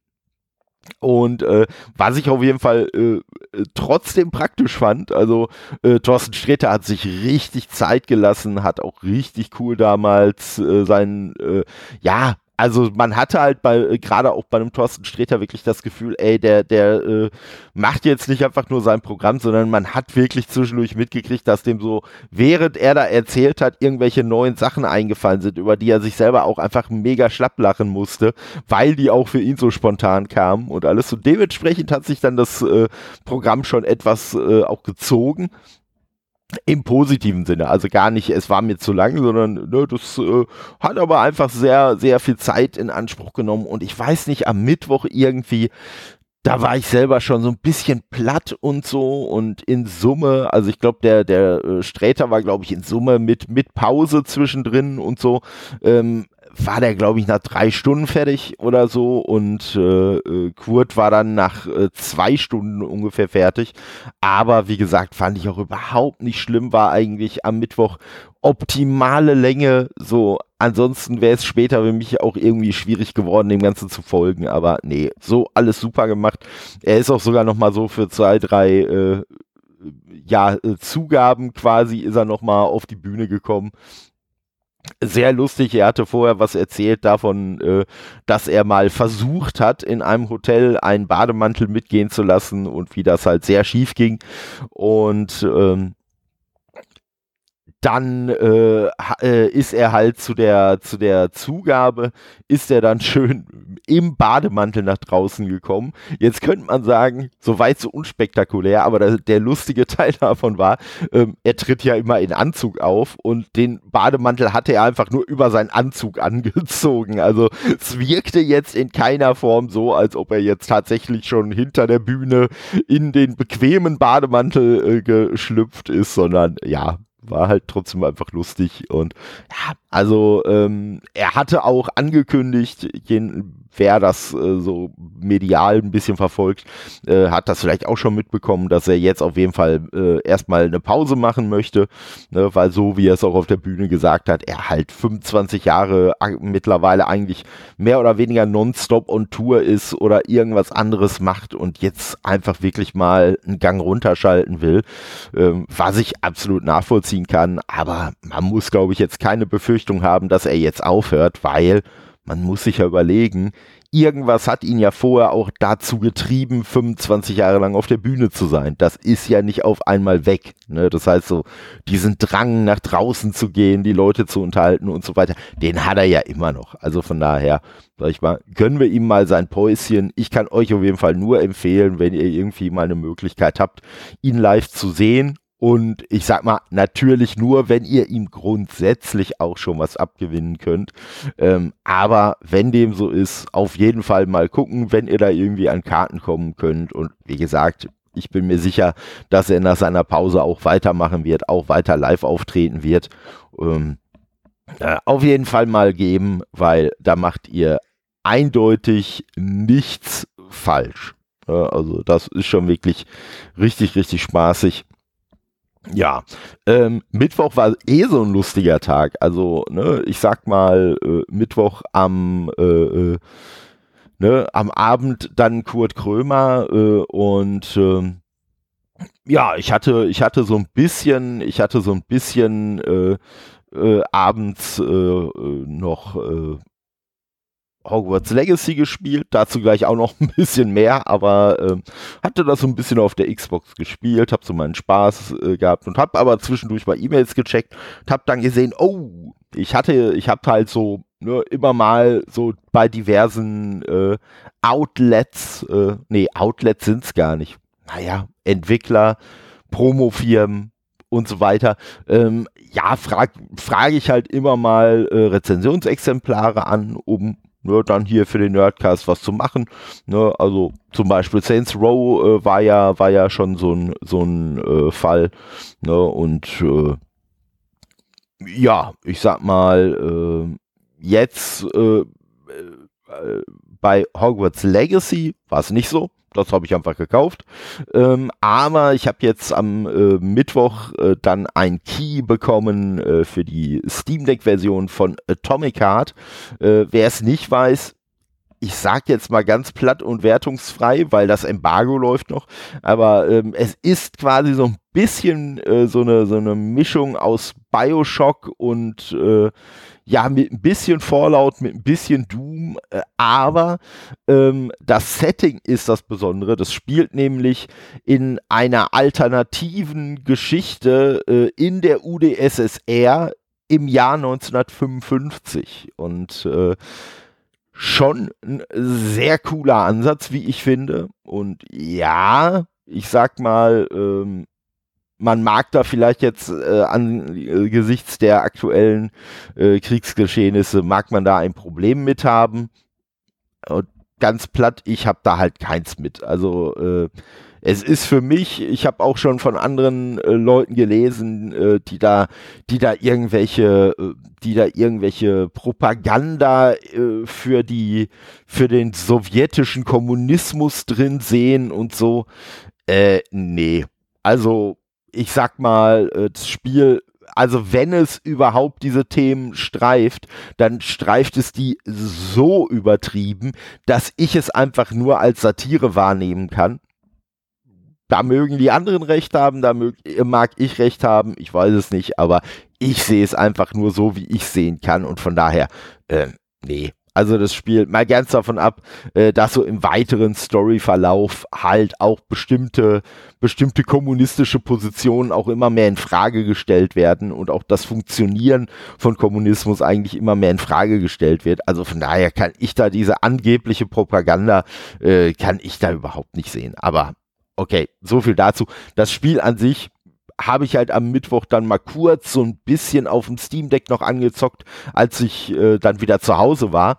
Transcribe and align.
Und 0.98 1.42
äh, 1.42 1.66
was 1.96 2.16
ich 2.16 2.28
auf 2.28 2.42
jeden 2.42 2.58
Fall 2.58 2.88
äh, 2.92 3.20
trotzdem 3.74 4.32
praktisch 4.32 4.76
fand, 4.76 5.12
also 5.12 5.48
äh, 5.82 6.00
Thorsten 6.00 6.32
Sträter 6.32 6.70
hat 6.70 6.84
sich 6.84 7.04
richtig 7.04 7.68
Zeit 7.68 8.08
gelassen, 8.08 8.64
hat 8.64 8.80
auch 8.80 9.04
richtig 9.04 9.50
cool 9.60 9.76
damals 9.76 10.58
äh, 10.58 10.84
sein, 10.84 11.34
äh, 11.38 11.62
ja, 12.00 12.34
also 12.62 12.90
man 12.94 13.16
hatte 13.16 13.40
halt 13.40 13.60
bei, 13.60 13.76
äh, 13.78 13.98
gerade 13.98 14.30
auch 14.30 14.44
bei 14.44 14.58
einem 14.58 14.72
Thorsten 14.72 15.04
Sträter 15.04 15.40
wirklich 15.40 15.64
das 15.64 15.82
Gefühl, 15.82 16.14
ey, 16.18 16.38
der, 16.38 16.62
der 16.62 17.02
äh, 17.02 17.30
macht 17.74 18.04
jetzt 18.04 18.28
nicht 18.28 18.44
einfach 18.44 18.70
nur 18.70 18.80
sein 18.80 19.00
Programm, 19.00 19.40
sondern 19.40 19.68
man 19.68 19.88
hat 19.94 20.14
wirklich 20.14 20.46
zwischendurch 20.46 20.94
mitgekriegt, 20.94 21.48
dass 21.48 21.64
dem 21.64 21.80
so, 21.80 22.02
während 22.30 22.76
er 22.76 22.94
da 22.94 23.04
erzählt 23.04 23.60
hat, 23.60 23.78
irgendwelche 23.80 24.22
neuen 24.22 24.54
Sachen 24.54 24.84
eingefallen 24.84 25.40
sind, 25.40 25.58
über 25.58 25.76
die 25.76 25.90
er 25.90 26.00
sich 26.00 26.14
selber 26.14 26.44
auch 26.44 26.58
einfach 26.58 26.88
mega 26.88 27.30
schlapp 27.30 27.58
lachen 27.58 27.88
musste, 27.88 28.32
weil 28.68 28.94
die 28.94 29.10
auch 29.10 29.26
für 29.26 29.40
ihn 29.40 29.56
so 29.56 29.72
spontan 29.72 30.28
kamen 30.28 30.68
und 30.68 30.84
alles. 30.84 31.12
Und 31.12 31.26
dementsprechend 31.26 31.90
hat 31.90 32.04
sich 32.04 32.20
dann 32.20 32.36
das 32.36 32.62
äh, 32.62 32.86
Programm 33.24 33.64
schon 33.64 33.82
etwas 33.82 34.34
äh, 34.34 34.62
auch 34.62 34.84
gezogen. 34.84 35.50
Im 36.66 36.84
positiven 36.84 37.46
Sinne, 37.46 37.68
also 37.68 37.88
gar 37.88 38.10
nicht, 38.10 38.28
es 38.30 38.50
war 38.50 38.60
mir 38.60 38.76
zu 38.76 38.92
lang, 38.92 39.16
sondern 39.16 39.54
ne, 39.70 39.86
das 39.88 40.18
äh, 40.18 40.44
hat 40.80 40.98
aber 40.98 41.20
einfach 41.20 41.48
sehr, 41.48 41.96
sehr 41.96 42.20
viel 42.20 42.36
Zeit 42.36 42.76
in 42.76 42.90
Anspruch 42.90 43.32
genommen. 43.32 43.66
Und 43.66 43.82
ich 43.82 43.98
weiß 43.98 44.26
nicht, 44.26 44.46
am 44.46 44.62
Mittwoch 44.62 45.06
irgendwie, 45.08 45.70
da 46.42 46.60
war 46.60 46.76
ich 46.76 46.86
selber 46.86 47.20
schon 47.20 47.42
so 47.42 47.48
ein 47.48 47.58
bisschen 47.58 48.02
platt 48.10 48.54
und 48.60 48.86
so. 48.86 49.24
Und 49.24 49.62
in 49.62 49.86
Summe, 49.86 50.52
also 50.52 50.68
ich 50.68 50.78
glaube, 50.78 50.98
der, 51.02 51.24
der 51.24 51.64
äh, 51.64 51.82
Sträter 51.82 52.30
war, 52.30 52.42
glaube 52.42 52.64
ich, 52.64 52.72
in 52.72 52.82
Summe 52.82 53.18
mit, 53.18 53.48
mit 53.48 53.74
Pause 53.74 54.24
zwischendrin 54.24 54.98
und 54.98 55.18
so, 55.18 55.40
ähm, 55.82 56.26
war 56.56 56.80
der, 56.80 56.94
glaube 56.94 57.20
ich, 57.20 57.26
nach 57.26 57.38
drei 57.38 57.70
Stunden 57.70 58.06
fertig 58.06 58.54
oder 58.58 58.88
so 58.88 59.18
und 59.20 59.74
äh, 59.76 60.16
äh, 60.16 60.52
Kurt 60.52 60.96
war 60.96 61.10
dann 61.10 61.34
nach 61.34 61.66
äh, 61.66 61.90
zwei 61.92 62.36
Stunden 62.36 62.82
ungefähr 62.82 63.28
fertig. 63.28 63.72
Aber 64.20 64.68
wie 64.68 64.76
gesagt, 64.76 65.14
fand 65.14 65.38
ich 65.38 65.48
auch 65.48 65.58
überhaupt 65.58 66.22
nicht 66.22 66.40
schlimm, 66.40 66.72
war 66.72 66.90
eigentlich 66.90 67.44
am 67.44 67.58
Mittwoch 67.58 67.98
optimale 68.42 69.34
Länge. 69.34 69.88
So, 69.96 70.38
ansonsten 70.58 71.20
wäre 71.20 71.34
es 71.34 71.44
später 71.44 71.82
für 71.82 71.92
mich 71.92 72.20
auch 72.20 72.36
irgendwie 72.36 72.72
schwierig 72.72 73.14
geworden, 73.14 73.48
dem 73.48 73.62
Ganzen 73.62 73.88
zu 73.88 74.02
folgen. 74.02 74.48
Aber 74.48 74.78
nee, 74.82 75.10
so 75.20 75.48
alles 75.54 75.80
super 75.80 76.06
gemacht. 76.06 76.46
Er 76.82 76.98
ist 76.98 77.10
auch 77.10 77.20
sogar 77.20 77.44
noch 77.44 77.56
mal 77.56 77.72
so 77.72 77.88
für 77.88 78.08
zwei, 78.08 78.38
drei 78.38 78.80
äh, 78.80 79.22
ja, 80.26 80.54
äh, 80.54 80.76
Zugaben 80.78 81.54
quasi 81.54 81.98
ist 81.98 82.16
er 82.16 82.24
noch 82.24 82.42
mal 82.42 82.62
auf 82.62 82.86
die 82.86 82.96
Bühne 82.96 83.26
gekommen 83.26 83.72
sehr 85.00 85.32
lustig. 85.32 85.74
Er 85.74 85.86
hatte 85.86 86.06
vorher 86.06 86.38
was 86.38 86.54
erzählt 86.54 87.04
davon, 87.04 87.60
äh, 87.60 87.84
dass 88.26 88.48
er 88.48 88.64
mal 88.64 88.90
versucht 88.90 89.60
hat, 89.60 89.82
in 89.82 90.02
einem 90.02 90.28
Hotel 90.28 90.78
einen 90.78 91.06
Bademantel 91.06 91.68
mitgehen 91.68 92.10
zu 92.10 92.22
lassen 92.22 92.66
und 92.66 92.96
wie 92.96 93.02
das 93.02 93.26
halt 93.26 93.44
sehr 93.44 93.64
schief 93.64 93.94
ging. 93.94 94.18
Und 94.70 95.42
ähm, 95.42 95.94
dann 97.82 98.28
äh, 98.28 98.86
äh, 99.22 99.48
ist 99.48 99.74
er 99.74 99.90
halt 99.90 100.18
zu 100.20 100.34
der, 100.34 100.80
zu 100.80 100.96
der 100.96 101.32
Zugabe, 101.32 102.12
ist 102.46 102.70
er 102.70 102.80
dann 102.80 103.00
schön 103.02 103.44
im 103.86 104.16
Bademantel 104.16 104.84
nach 104.84 104.98
draußen 104.98 105.48
gekommen. 105.48 105.92
Jetzt 106.20 106.40
könnte 106.42 106.66
man 106.66 106.84
sagen, 106.84 107.30
so 107.40 107.58
weit 107.58 107.80
so 107.80 107.90
unspektakulär, 107.90 108.84
aber 108.84 109.00
der, 109.00 109.18
der 109.18 109.40
lustige 109.40 109.86
Teil 109.88 110.12
davon 110.12 110.58
war, 110.58 110.78
ähm, 111.10 111.36
er 111.42 111.56
tritt 111.56 111.82
ja 111.82 111.96
immer 111.96 112.20
in 112.20 112.32
Anzug 112.32 112.80
auf 112.80 113.16
und 113.20 113.56
den 113.56 113.80
Bademantel 113.84 114.52
hatte 114.52 114.72
er 114.72 114.84
einfach 114.84 115.10
nur 115.10 115.26
über 115.26 115.50
seinen 115.50 115.70
Anzug 115.70 116.18
angezogen. 116.22 117.18
Also 117.18 117.48
es 117.80 117.98
wirkte 117.98 118.38
jetzt 118.38 118.76
in 118.76 118.92
keiner 118.92 119.34
Form 119.34 119.70
so, 119.70 119.92
als 119.92 120.14
ob 120.14 120.30
er 120.30 120.40
jetzt 120.40 120.68
tatsächlich 120.68 121.26
schon 121.26 121.50
hinter 121.50 121.88
der 121.88 121.98
Bühne 121.98 122.48
in 122.86 123.10
den 123.10 123.34
bequemen 123.34 123.98
Bademantel 123.98 124.98
äh, 124.98 125.02
geschlüpft 125.02 125.88
ist, 125.88 126.14
sondern 126.14 126.54
ja, 126.64 126.98
war 127.22 127.48
halt 127.48 127.64
trotzdem 127.68 128.04
einfach 128.04 128.32
lustig 128.32 128.90
und 128.90 129.14
ja, 129.50 129.74
also 129.90 130.42
ähm, 130.46 131.00
er 131.14 131.34
hatte 131.34 131.64
auch 131.64 131.88
angekündigt, 131.94 132.88
wer 133.76 134.00
das 134.00 134.32
äh, 134.34 134.60
so 134.60 134.90
medial 135.20 135.78
ein 135.78 135.90
bisschen 135.90 136.16
verfolgt, 136.16 136.64
äh, 137.06 137.28
hat 137.28 137.48
das 137.48 137.60
vielleicht 137.60 137.86
auch 137.86 137.96
schon 137.96 138.14
mitbekommen, 138.14 138.68
dass 138.68 138.88
er 138.88 138.98
jetzt 138.98 139.22
auf 139.22 139.36
jeden 139.36 139.52
Fall 139.52 139.88
äh, 139.94 140.20
erstmal 140.26 140.66
eine 140.66 140.80
Pause 140.80 141.16
machen 141.16 141.48
möchte, 141.48 141.88
ne, 142.30 142.54
weil 142.54 142.70
so 142.72 142.96
wie 142.96 143.08
er 143.08 143.14
es 143.14 143.24
auch 143.24 143.34
auf 143.34 143.46
der 143.46 143.56
Bühne 143.56 143.88
gesagt 143.88 144.28
hat, 144.28 144.42
er 144.44 144.68
halt 144.68 144.92
25 144.92 145.64
Jahre 145.64 146.12
mittlerweile 146.40 147.06
eigentlich 147.06 147.44
mehr 147.76 148.00
oder 148.00 148.18
weniger 148.18 148.46
nonstop 148.46 149.08
on 149.08 149.30
Tour 149.30 149.62
ist 149.62 149.94
oder 149.94 150.28
irgendwas 150.28 150.72
anderes 150.72 151.20
macht 151.20 151.54
und 151.54 151.78
jetzt 151.82 152.18
einfach 152.24 152.62
wirklich 152.62 152.94
mal 152.94 153.38
einen 153.46 153.58
Gang 153.58 153.80
runterschalten 153.80 154.60
will, 154.60 154.82
ähm, 155.36 155.66
was 155.74 155.98
ich 155.98 156.22
absolut 156.22 156.64
nachvollziehen 156.64 157.26
kann, 157.26 157.60
aber 157.66 158.12
man 158.22 158.44
muss 158.44 158.70
glaube 158.70 158.92
ich 158.92 158.98
jetzt 158.98 159.20
keine 159.20 159.46
Befürchtung 159.46 160.02
haben, 160.02 160.28
dass 160.28 160.46
er 160.46 160.56
jetzt 160.56 160.82
aufhört, 160.82 161.42
weil 161.42 161.82
man 162.24 162.42
muss 162.42 162.64
sich 162.64 162.78
ja 162.78 162.86
überlegen, 162.86 163.50
irgendwas 163.90 164.46
hat 164.46 164.62
ihn 164.64 164.78
ja 164.78 164.90
vorher 164.90 165.32
auch 165.32 165.50
dazu 165.58 165.98
getrieben, 165.98 166.64
25 166.64 167.36
Jahre 167.36 167.58
lang 167.58 167.74
auf 167.74 167.86
der 167.86 167.96
Bühne 167.96 168.30
zu 168.30 168.46
sein. 168.46 168.76
Das 168.78 168.96
ist 168.96 169.28
ja 169.28 169.42
nicht 169.42 169.64
auf 169.64 169.86
einmal 169.86 170.24
weg. 170.24 170.54
Ne? 170.68 170.88
Das 170.88 171.06
heißt 171.06 171.26
so, 171.26 171.44
diesen 171.88 172.16
Drang 172.18 172.64
nach 172.64 172.80
draußen 172.80 173.32
zu 173.32 173.50
gehen, 173.50 173.82
die 173.82 173.92
Leute 173.92 174.26
zu 174.26 174.40
unterhalten 174.40 174.88
und 174.88 175.04
so 175.04 175.16
weiter, 175.16 175.34
den 175.56 175.84
hat 175.84 175.98
er 175.98 176.04
ja 176.04 176.20
immer 176.20 176.52
noch. 176.52 176.76
Also 176.76 177.02
von 177.02 177.18
daher, 177.18 177.60
sag 177.98 178.10
ich 178.10 178.22
mal, 178.22 178.40
gönnen 178.54 178.78
wir 178.78 178.86
ihm 178.86 179.06
mal 179.06 179.26
sein 179.26 179.48
Päuschen. 179.48 180.12
Ich 180.14 180.30
kann 180.30 180.48
euch 180.48 180.72
auf 180.72 180.82
jeden 180.82 180.98
Fall 180.98 181.14
nur 181.14 181.42
empfehlen, 181.42 181.98
wenn 181.98 182.14
ihr 182.14 182.24
irgendwie 182.24 182.70
mal 182.70 182.84
eine 182.84 182.94
Möglichkeit 182.94 183.60
habt, 183.60 183.82
ihn 184.22 184.38
live 184.38 184.68
zu 184.68 184.90
sehen 184.90 185.38
und 185.62 186.04
ich 186.08 186.24
sag 186.24 186.42
mal, 186.42 186.58
natürlich 186.70 187.36
nur, 187.36 187.68
wenn 187.68 187.84
ihr 187.84 188.08
ihm 188.08 188.32
grundsätzlich 188.32 189.40
auch 189.40 189.56
schon 189.58 189.78
was 189.78 189.96
abgewinnen 189.96 190.58
könnt. 190.58 190.90
Ähm, 191.38 191.72
aber 191.84 192.36
wenn 192.40 192.72
dem 192.72 192.94
so 192.94 193.10
ist, 193.10 193.46
auf 193.54 193.78
jeden 193.78 194.02
Fall 194.02 194.26
mal 194.26 194.48
gucken, 194.48 194.90
wenn 194.90 195.06
ihr 195.06 195.18
da 195.18 195.28
irgendwie 195.28 195.68
an 195.68 195.84
Karten 195.84 196.20
kommen 196.20 196.56
könnt. 196.56 196.92
Und 196.92 197.12
wie 197.24 197.36
gesagt, 197.36 197.88
ich 198.12 198.28
bin 198.28 198.48
mir 198.48 198.58
sicher, 198.58 198.94
dass 199.30 199.50
er 199.50 199.60
nach 199.60 199.76
seiner 199.76 200.02
Pause 200.02 200.42
auch 200.42 200.64
weitermachen 200.64 201.22
wird, 201.22 201.48
auch 201.48 201.68
weiter 201.68 201.96
live 201.96 202.24
auftreten 202.24 202.82
wird. 202.82 203.08
Ähm, 203.56 203.98
äh, 204.80 204.96
auf 205.04 205.22
jeden 205.22 205.44
Fall 205.44 205.66
mal 205.66 205.94
geben, 205.94 206.42
weil 206.50 206.90
da 206.98 207.14
macht 207.14 207.48
ihr 207.48 207.78
eindeutig 208.24 209.26
nichts 209.36 210.26
falsch. 210.50 211.14
Äh, 211.46 211.52
also 211.52 212.02
das 212.02 212.26
ist 212.26 212.46
schon 212.46 212.66
wirklich 212.66 213.06
richtig, 213.56 213.94
richtig 213.94 214.22
spaßig. 214.22 214.86
Ja, 215.90 216.22
ähm, 216.66 217.02
Mittwoch 217.10 217.56
war 217.56 217.74
eh 217.86 218.04
so 218.04 218.22
ein 218.22 218.32
lustiger 218.32 218.78
Tag. 218.78 219.14
Also, 219.20 219.64
ne, 219.68 220.02
ich 220.06 220.18
sag 220.18 220.46
mal, 220.46 220.96
äh, 221.04 221.22
Mittwoch 221.28 221.82
am, 221.92 222.50
äh, 222.56 222.62
äh, 222.62 223.18
ne, 224.18 224.46
am 224.52 224.70
Abend 224.70 225.30
dann 225.34 225.64
Kurt 225.64 225.96
Krömer 225.96 226.68
äh, 226.70 227.02
und 227.08 227.76
ähm, 227.76 228.20
ja, 229.26 229.56
ich 229.56 229.72
hatte, 229.72 230.06
ich 230.06 230.22
hatte 230.22 230.44
so 230.44 230.56
ein 230.56 230.68
bisschen, 230.72 231.40
ich 231.40 231.60
hatte 231.60 231.80
so 231.80 231.92
ein 231.92 232.02
bisschen 232.02 232.80
äh, 232.80 233.18
äh, 233.74 234.02
abends 234.12 234.78
noch 234.78 236.16
Hogwarts 237.88 238.30
Legacy 238.30 238.74
gespielt, 238.74 239.26
dazu 239.30 239.60
gleich 239.60 239.84
auch 239.86 239.96
noch 239.96 240.14
ein 240.20 240.32
bisschen 240.36 240.72
mehr, 240.72 241.08
aber 241.08 241.58
ähm, 241.60 241.82
hatte 242.22 242.44
das 242.44 242.60
so 242.60 242.66
ein 242.66 242.74
bisschen 242.74 242.98
auf 242.98 243.14
der 243.14 243.32
Xbox 243.34 243.74
gespielt, 243.74 244.32
hab 244.32 244.44
so 244.44 244.52
meinen 244.52 244.74
Spaß 244.74 245.34
äh, 245.42 245.56
gehabt 245.56 245.86
und 245.86 245.98
hab 245.98 246.16
aber 246.16 246.38
zwischendurch 246.38 246.86
mal 246.86 247.00
E-Mails 247.00 247.34
gecheckt 247.34 247.74
und 248.00 248.10
hab 248.10 248.26
dann 248.26 248.42
gesehen, 248.42 248.72
oh, 248.78 249.34
ich 249.54 249.74
hatte, 249.74 250.14
ich 250.14 250.28
hab 250.28 250.46
halt 250.46 250.68
so 250.68 251.04
ne, 251.20 251.42
immer 251.50 251.72
mal 251.72 252.22
so 252.28 252.54
bei 252.72 252.88
diversen 252.88 253.82
äh, 253.82 254.16
Outlets, 254.62 255.64
äh, 255.64 255.96
nee, 256.08 256.28
Outlets 256.34 256.84
sind's 256.84 257.14
gar 257.14 257.36
nicht, 257.36 257.58
naja, 257.86 258.28
Entwickler, 258.44 259.18
Promofirmen, 259.70 260.72
und 261.12 261.28
so 261.28 261.40
weiter. 261.40 261.76
Ähm, 262.08 262.48
ja, 262.72 262.96
frage 262.96 263.32
frag 263.56 263.92
ich 263.92 264.08
halt 264.08 264.28
immer 264.28 264.56
mal 264.56 265.06
äh, 265.12 265.26
Rezensionsexemplare 265.26 266.66
an, 266.66 266.96
um 267.04 267.36
ne, 267.62 267.82
dann 267.84 268.04
hier 268.04 268.26
für 268.26 268.38
den 268.38 268.52
Nerdcast 268.52 269.08
was 269.08 269.22
zu 269.22 269.32
machen. 269.32 269.66
Ne, 270.06 270.32
also 270.38 270.72
zum 270.92 271.08
Beispiel 271.08 271.42
Saints 271.42 271.74
Row 271.76 272.24
äh, 272.24 272.44
war 272.44 272.60
ja 272.60 272.98
war 272.98 273.10
ja 273.10 273.30
schon 273.30 273.56
so 273.56 273.74
ein 273.74 273.94
so 274.00 274.22
ein 274.22 274.58
äh, 274.58 274.90
Fall. 274.90 275.30
Ne, 275.80 276.00
und 276.00 276.62
äh, 276.62 276.94
ja, 278.46 278.92
ich 279.04 279.20
sag 279.20 279.42
mal 279.42 280.48
äh, 280.50 280.56
jetzt 280.98 281.64
äh, 281.74 282.00
äh, 282.00 283.42
bei 283.80 284.04
Hogwarts 284.16 284.62
Legacy 284.62 285.34
war 285.48 285.60
es 285.60 285.70
nicht 285.70 285.88
so 285.88 286.10
das 286.34 286.52
habe 286.52 286.66
ich 286.66 286.74
einfach 286.74 286.96
gekauft. 286.96 287.44
Ähm, 287.94 288.30
aber 288.40 288.94
ich 288.94 289.06
habe 289.06 289.18
jetzt 289.20 289.52
am 289.52 289.86
äh, 289.86 290.18
Mittwoch 290.18 290.92
äh, 290.98 291.16
dann 291.20 291.46
ein 291.54 291.82
Key 291.84 292.22
bekommen 292.22 292.98
äh, 292.98 293.24
für 293.24 293.44
die 293.44 293.82
Steam 293.88 294.24
Deck-Version 294.24 294.88
von 294.88 295.16
Atomic 295.28 295.80
Heart. 295.80 296.14
Äh, 296.60 296.86
wer 296.90 297.06
es 297.06 297.22
nicht 297.22 297.50
weiß, 297.50 297.94
ich 298.62 298.76
sag 298.76 299.08
jetzt 299.08 299.28
mal 299.28 299.44
ganz 299.44 299.72
platt 299.72 300.04
und 300.04 300.22
wertungsfrei, 300.22 301.06
weil 301.10 301.26
das 301.26 301.42
Embargo 301.42 301.98
läuft 301.98 302.30
noch, 302.30 302.46
aber 302.80 303.28
ähm, 303.28 303.54
es 303.54 303.76
ist 303.82 304.18
quasi 304.18 304.54
so 304.54 304.66
ein 304.66 304.76
bisschen 304.92 305.58
äh, 305.58 305.86
so, 305.86 306.02
eine, 306.02 306.26
so 306.26 306.36
eine 306.36 306.54
Mischung 306.54 307.16
aus 307.16 307.54
Bioshock 307.70 308.52
und 308.56 309.12
äh, 309.12 309.50
ja, 310.04 310.28
mit 310.28 310.52
ein 310.52 310.60
bisschen 310.60 311.00
Fallout, 311.00 311.60
mit 311.60 311.74
ein 311.74 311.82
bisschen 311.82 312.26
Doom, 312.28 312.78
äh, 312.90 313.02
aber 313.16 313.78
ähm, 314.26 314.72
das 314.80 315.18
Setting 315.18 315.60
ist 315.64 315.88
das 315.88 316.02
Besondere. 316.02 316.56
Das 316.56 316.72
spielt 316.72 317.14
nämlich 317.14 317.68
in 318.04 318.40
einer 318.48 318.94
alternativen 318.94 320.24
Geschichte 320.24 321.22
äh, 321.28 321.50
in 321.56 321.80
der 321.80 322.04
UdSSR 322.04 323.32
im 323.68 323.88
Jahr 323.88 324.14
1955 324.14 325.92
und 325.96 326.44
äh, 326.46 326.74
schon 327.72 328.30
ein 328.44 328.62
sehr 328.74 329.38
cooler 329.38 329.76
Ansatz, 329.76 330.30
wie 330.30 330.44
ich 330.44 330.62
finde. 330.62 331.08
Und 331.22 331.62
ja, 331.70 332.66
ich 332.84 333.08
sag 333.08 333.38
mal, 333.38 333.88
ähm, 333.92 334.44
man 335.22 335.44
mag 335.44 335.70
da 335.70 335.84
vielleicht 335.84 336.20
jetzt 336.20 336.50
äh, 336.50 336.82
angesichts 336.82 338.18
der 338.18 338.42
aktuellen 338.42 339.12
äh, 339.54 339.78
Kriegsgeschehnisse, 339.78 340.82
mag 340.82 341.12
man 341.12 341.24
da 341.24 341.38
ein 341.38 341.54
Problem 341.54 342.02
mit 342.02 342.24
haben. 342.24 342.70
Und 343.68 343.86
ganz 344.18 344.48
platt, 344.48 344.82
ich 344.84 345.06
habe 345.06 345.20
da 345.22 345.38
halt 345.38 345.60
keins 345.60 346.00
mit. 346.00 346.24
Also 346.24 346.74
äh, 346.74 347.08
es 347.60 347.84
ist 347.84 348.04
für 348.04 348.20
mich, 348.20 348.60
ich 348.60 348.84
habe 348.84 348.98
auch 348.98 349.16
schon 349.16 349.38
von 349.38 349.56
anderen 349.56 350.18
äh, 350.18 350.32
Leuten 350.32 350.74
gelesen, 350.74 351.52
äh, 351.52 351.78
die 351.86 352.00
da, 352.00 352.26
die 352.68 352.78
da 352.78 352.94
irgendwelche, 352.98 353.94
äh, 353.96 354.14
die 354.42 354.54
da 354.54 354.66
irgendwelche 354.74 355.48
Propaganda 355.48 356.72
äh, 356.72 357.26
für 357.26 357.62
die, 357.62 358.08
für 358.44 358.66
den 358.66 358.92
sowjetischen 358.92 359.84
Kommunismus 359.84 360.84
drin 360.84 361.20
sehen 361.20 361.70
und 361.70 361.94
so. 361.94 362.26
Äh, 362.88 363.20
nee. 363.30 363.84
Also 364.24 364.78
ich 365.12 365.32
sag 365.32 365.58
mal, 365.58 366.10
äh, 366.14 366.30
das 366.30 366.48
Spiel, 366.48 367.02
also 367.34 367.72
wenn 367.72 367.92
es 367.92 368.20
überhaupt 368.24 368.82
diese 368.82 369.06
Themen 369.06 369.54
streift, 369.54 370.26
dann 370.56 370.80
streift 370.80 371.36
es 371.36 371.52
die 371.52 371.78
so 371.84 372.68
übertrieben, 372.68 373.52
dass 373.86 374.12
ich 374.16 374.36
es 374.36 374.50
einfach 374.50 374.90
nur 374.90 375.20
als 375.20 375.40
Satire 375.40 375.94
wahrnehmen 375.94 376.50
kann. 376.50 376.80
Da 378.08 378.22
mögen 378.22 378.58
die 378.58 378.70
anderen 378.70 379.02
recht 379.02 379.32
haben, 379.34 379.62
da 379.62 379.72
mag 379.72 380.50
ich 380.56 380.78
recht 380.78 381.02
haben, 381.02 381.34
ich 381.38 381.54
weiß 381.54 381.72
es 381.72 381.90
nicht, 381.90 382.18
aber 382.18 382.42
ich 382.78 383.02
sehe 383.02 383.24
es 383.24 383.34
einfach 383.34 383.72
nur 383.72 383.90
so, 383.90 384.16
wie 384.16 384.26
ich 384.26 384.44
sehen 384.44 384.80
kann 384.80 385.06
und 385.06 385.18
von 385.18 385.34
daher, 385.34 385.68
äh, 386.08 386.28
nee, 386.66 386.92
also 387.14 387.36
das 387.36 387.52
Spiel, 387.52 387.86
mal 387.86 388.06
ganz 388.06 388.30
davon 388.30 388.58
ab, 388.58 388.80
äh, 389.14 389.32
dass 389.32 389.52
so 389.52 389.64
im 389.64 389.82
weiteren 389.82 390.34
Storyverlauf 390.34 391.46
halt 391.54 392.00
auch 392.00 392.20
bestimmte, 392.20 393.02
bestimmte 393.38 393.82
kommunistische 393.82 394.58
Positionen 394.58 395.30
auch 395.30 395.48
immer 395.48 395.68
mehr 395.68 395.88
in 395.88 395.96
Frage 395.96 396.44
gestellt 396.44 396.96
werden 396.96 397.30
und 397.30 397.50
auch 397.50 397.62
das 397.62 397.84
Funktionieren 397.84 398.68
von 398.98 399.16
Kommunismus 399.16 399.82
eigentlich 399.82 400.16
immer 400.16 400.36
mehr 400.36 400.50
in 400.50 400.58
Frage 400.58 401.00
gestellt 401.00 401.44
wird. 401.44 401.68
Also 401.68 401.84
von 401.84 402.00
daher 402.00 402.30
kann 402.30 402.52
ich 402.58 402.74
da 402.74 402.88
diese 402.88 403.22
angebliche 403.22 403.86
Propaganda, 403.86 404.64
äh, 405.00 405.34
kann 405.34 405.58
ich 405.62 405.78
da 405.78 405.92
überhaupt 405.92 406.34
nicht 406.36 406.50
sehen. 406.50 406.74
Aber 406.76 407.12
okay, 407.56 407.88
so 408.00 408.20
viel 408.20 408.34
dazu. 408.34 408.66
Das 408.94 409.12
Spiel 409.12 409.40
an 409.40 409.58
sich 409.58 409.90
habe 410.46 410.64
ich 410.64 410.76
halt 410.76 410.90
am 410.90 411.10
Mittwoch 411.10 411.44
dann 411.44 411.66
mal 411.66 411.78
kurz 411.78 412.32
so 412.32 412.42
ein 412.42 412.56
bisschen 412.56 413.06
auf 413.06 413.26
dem 413.26 413.38
Steam 413.38 413.68
Deck 413.68 413.88
noch 413.90 414.02
angezockt, 414.02 414.64
als 414.92 415.20
ich 415.20 415.52
äh, 415.52 415.78
dann 415.78 416.00
wieder 416.00 416.20
zu 416.20 416.38
Hause 416.38 416.72
war. 416.72 416.98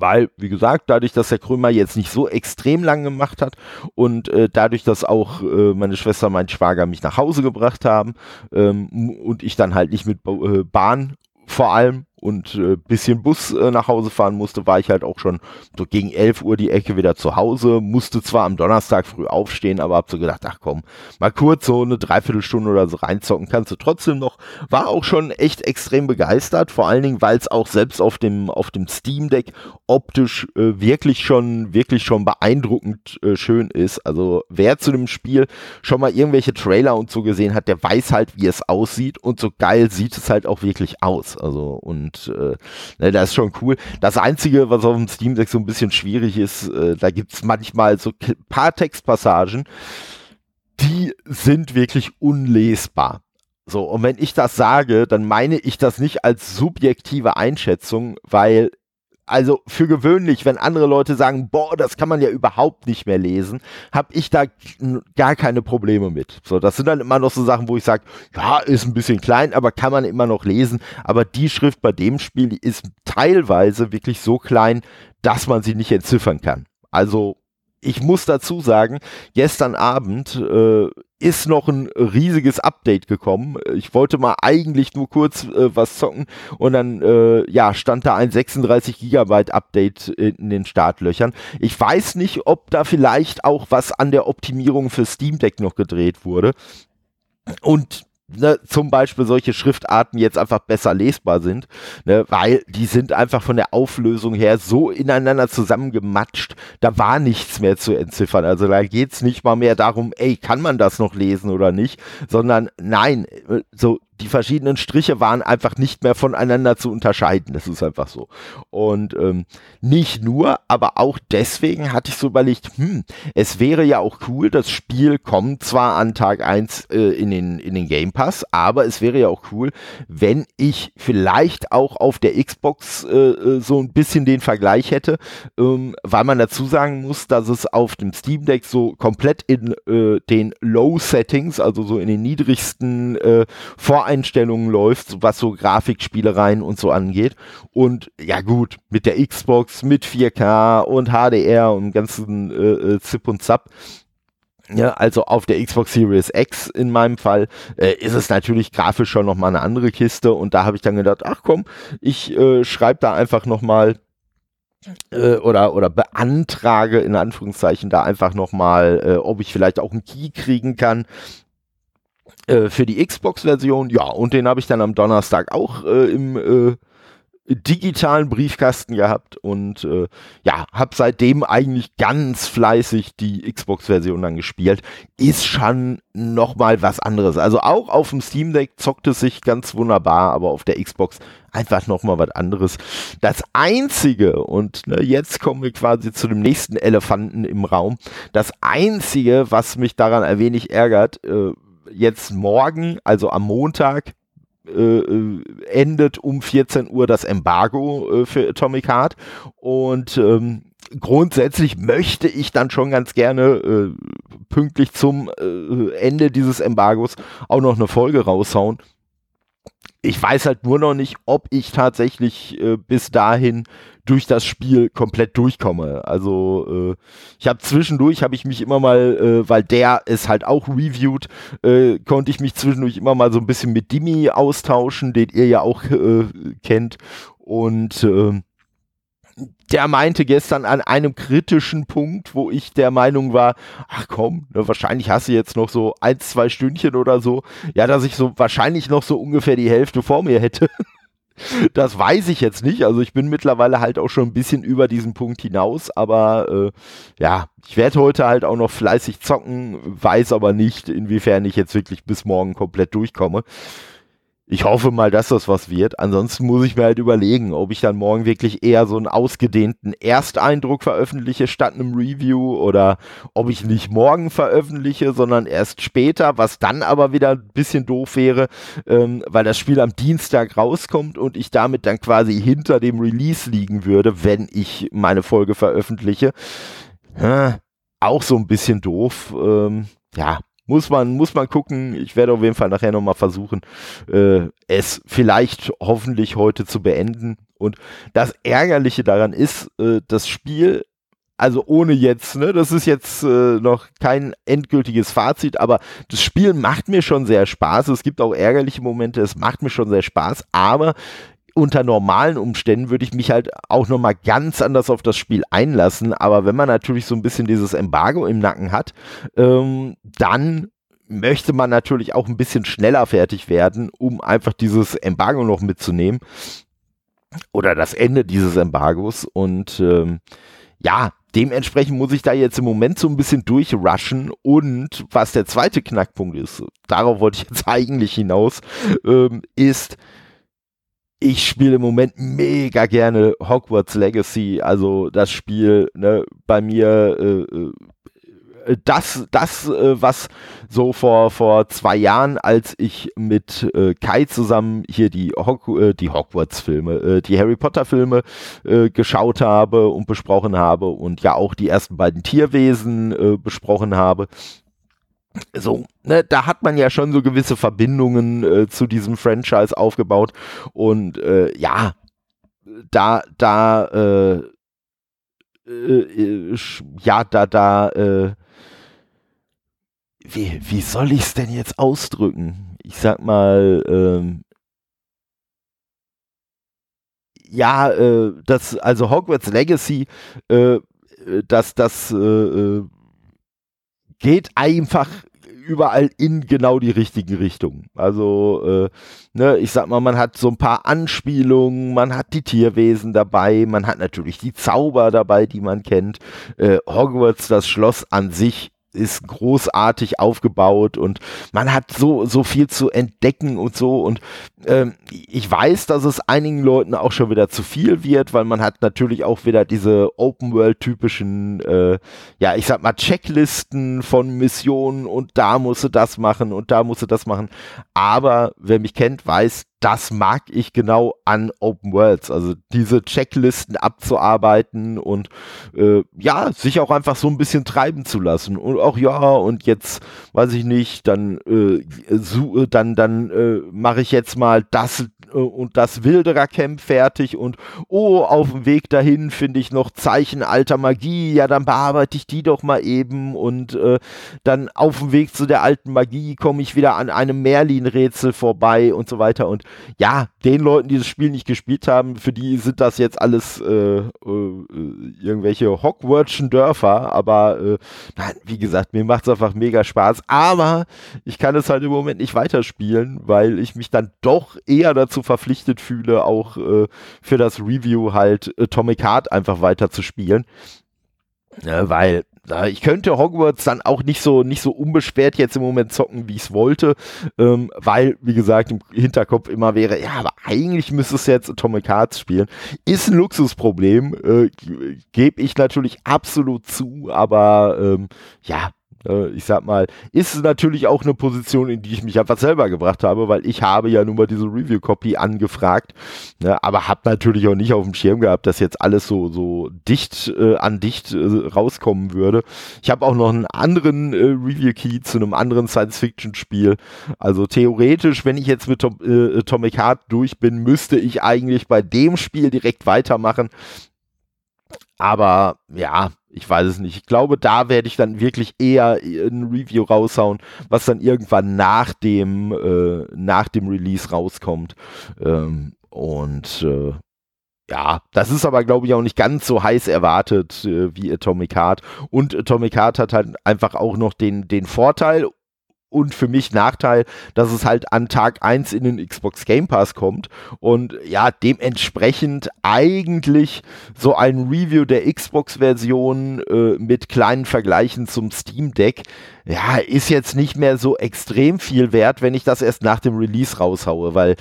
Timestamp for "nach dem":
531.56-532.52, 533.14-533.68, 562.82-563.16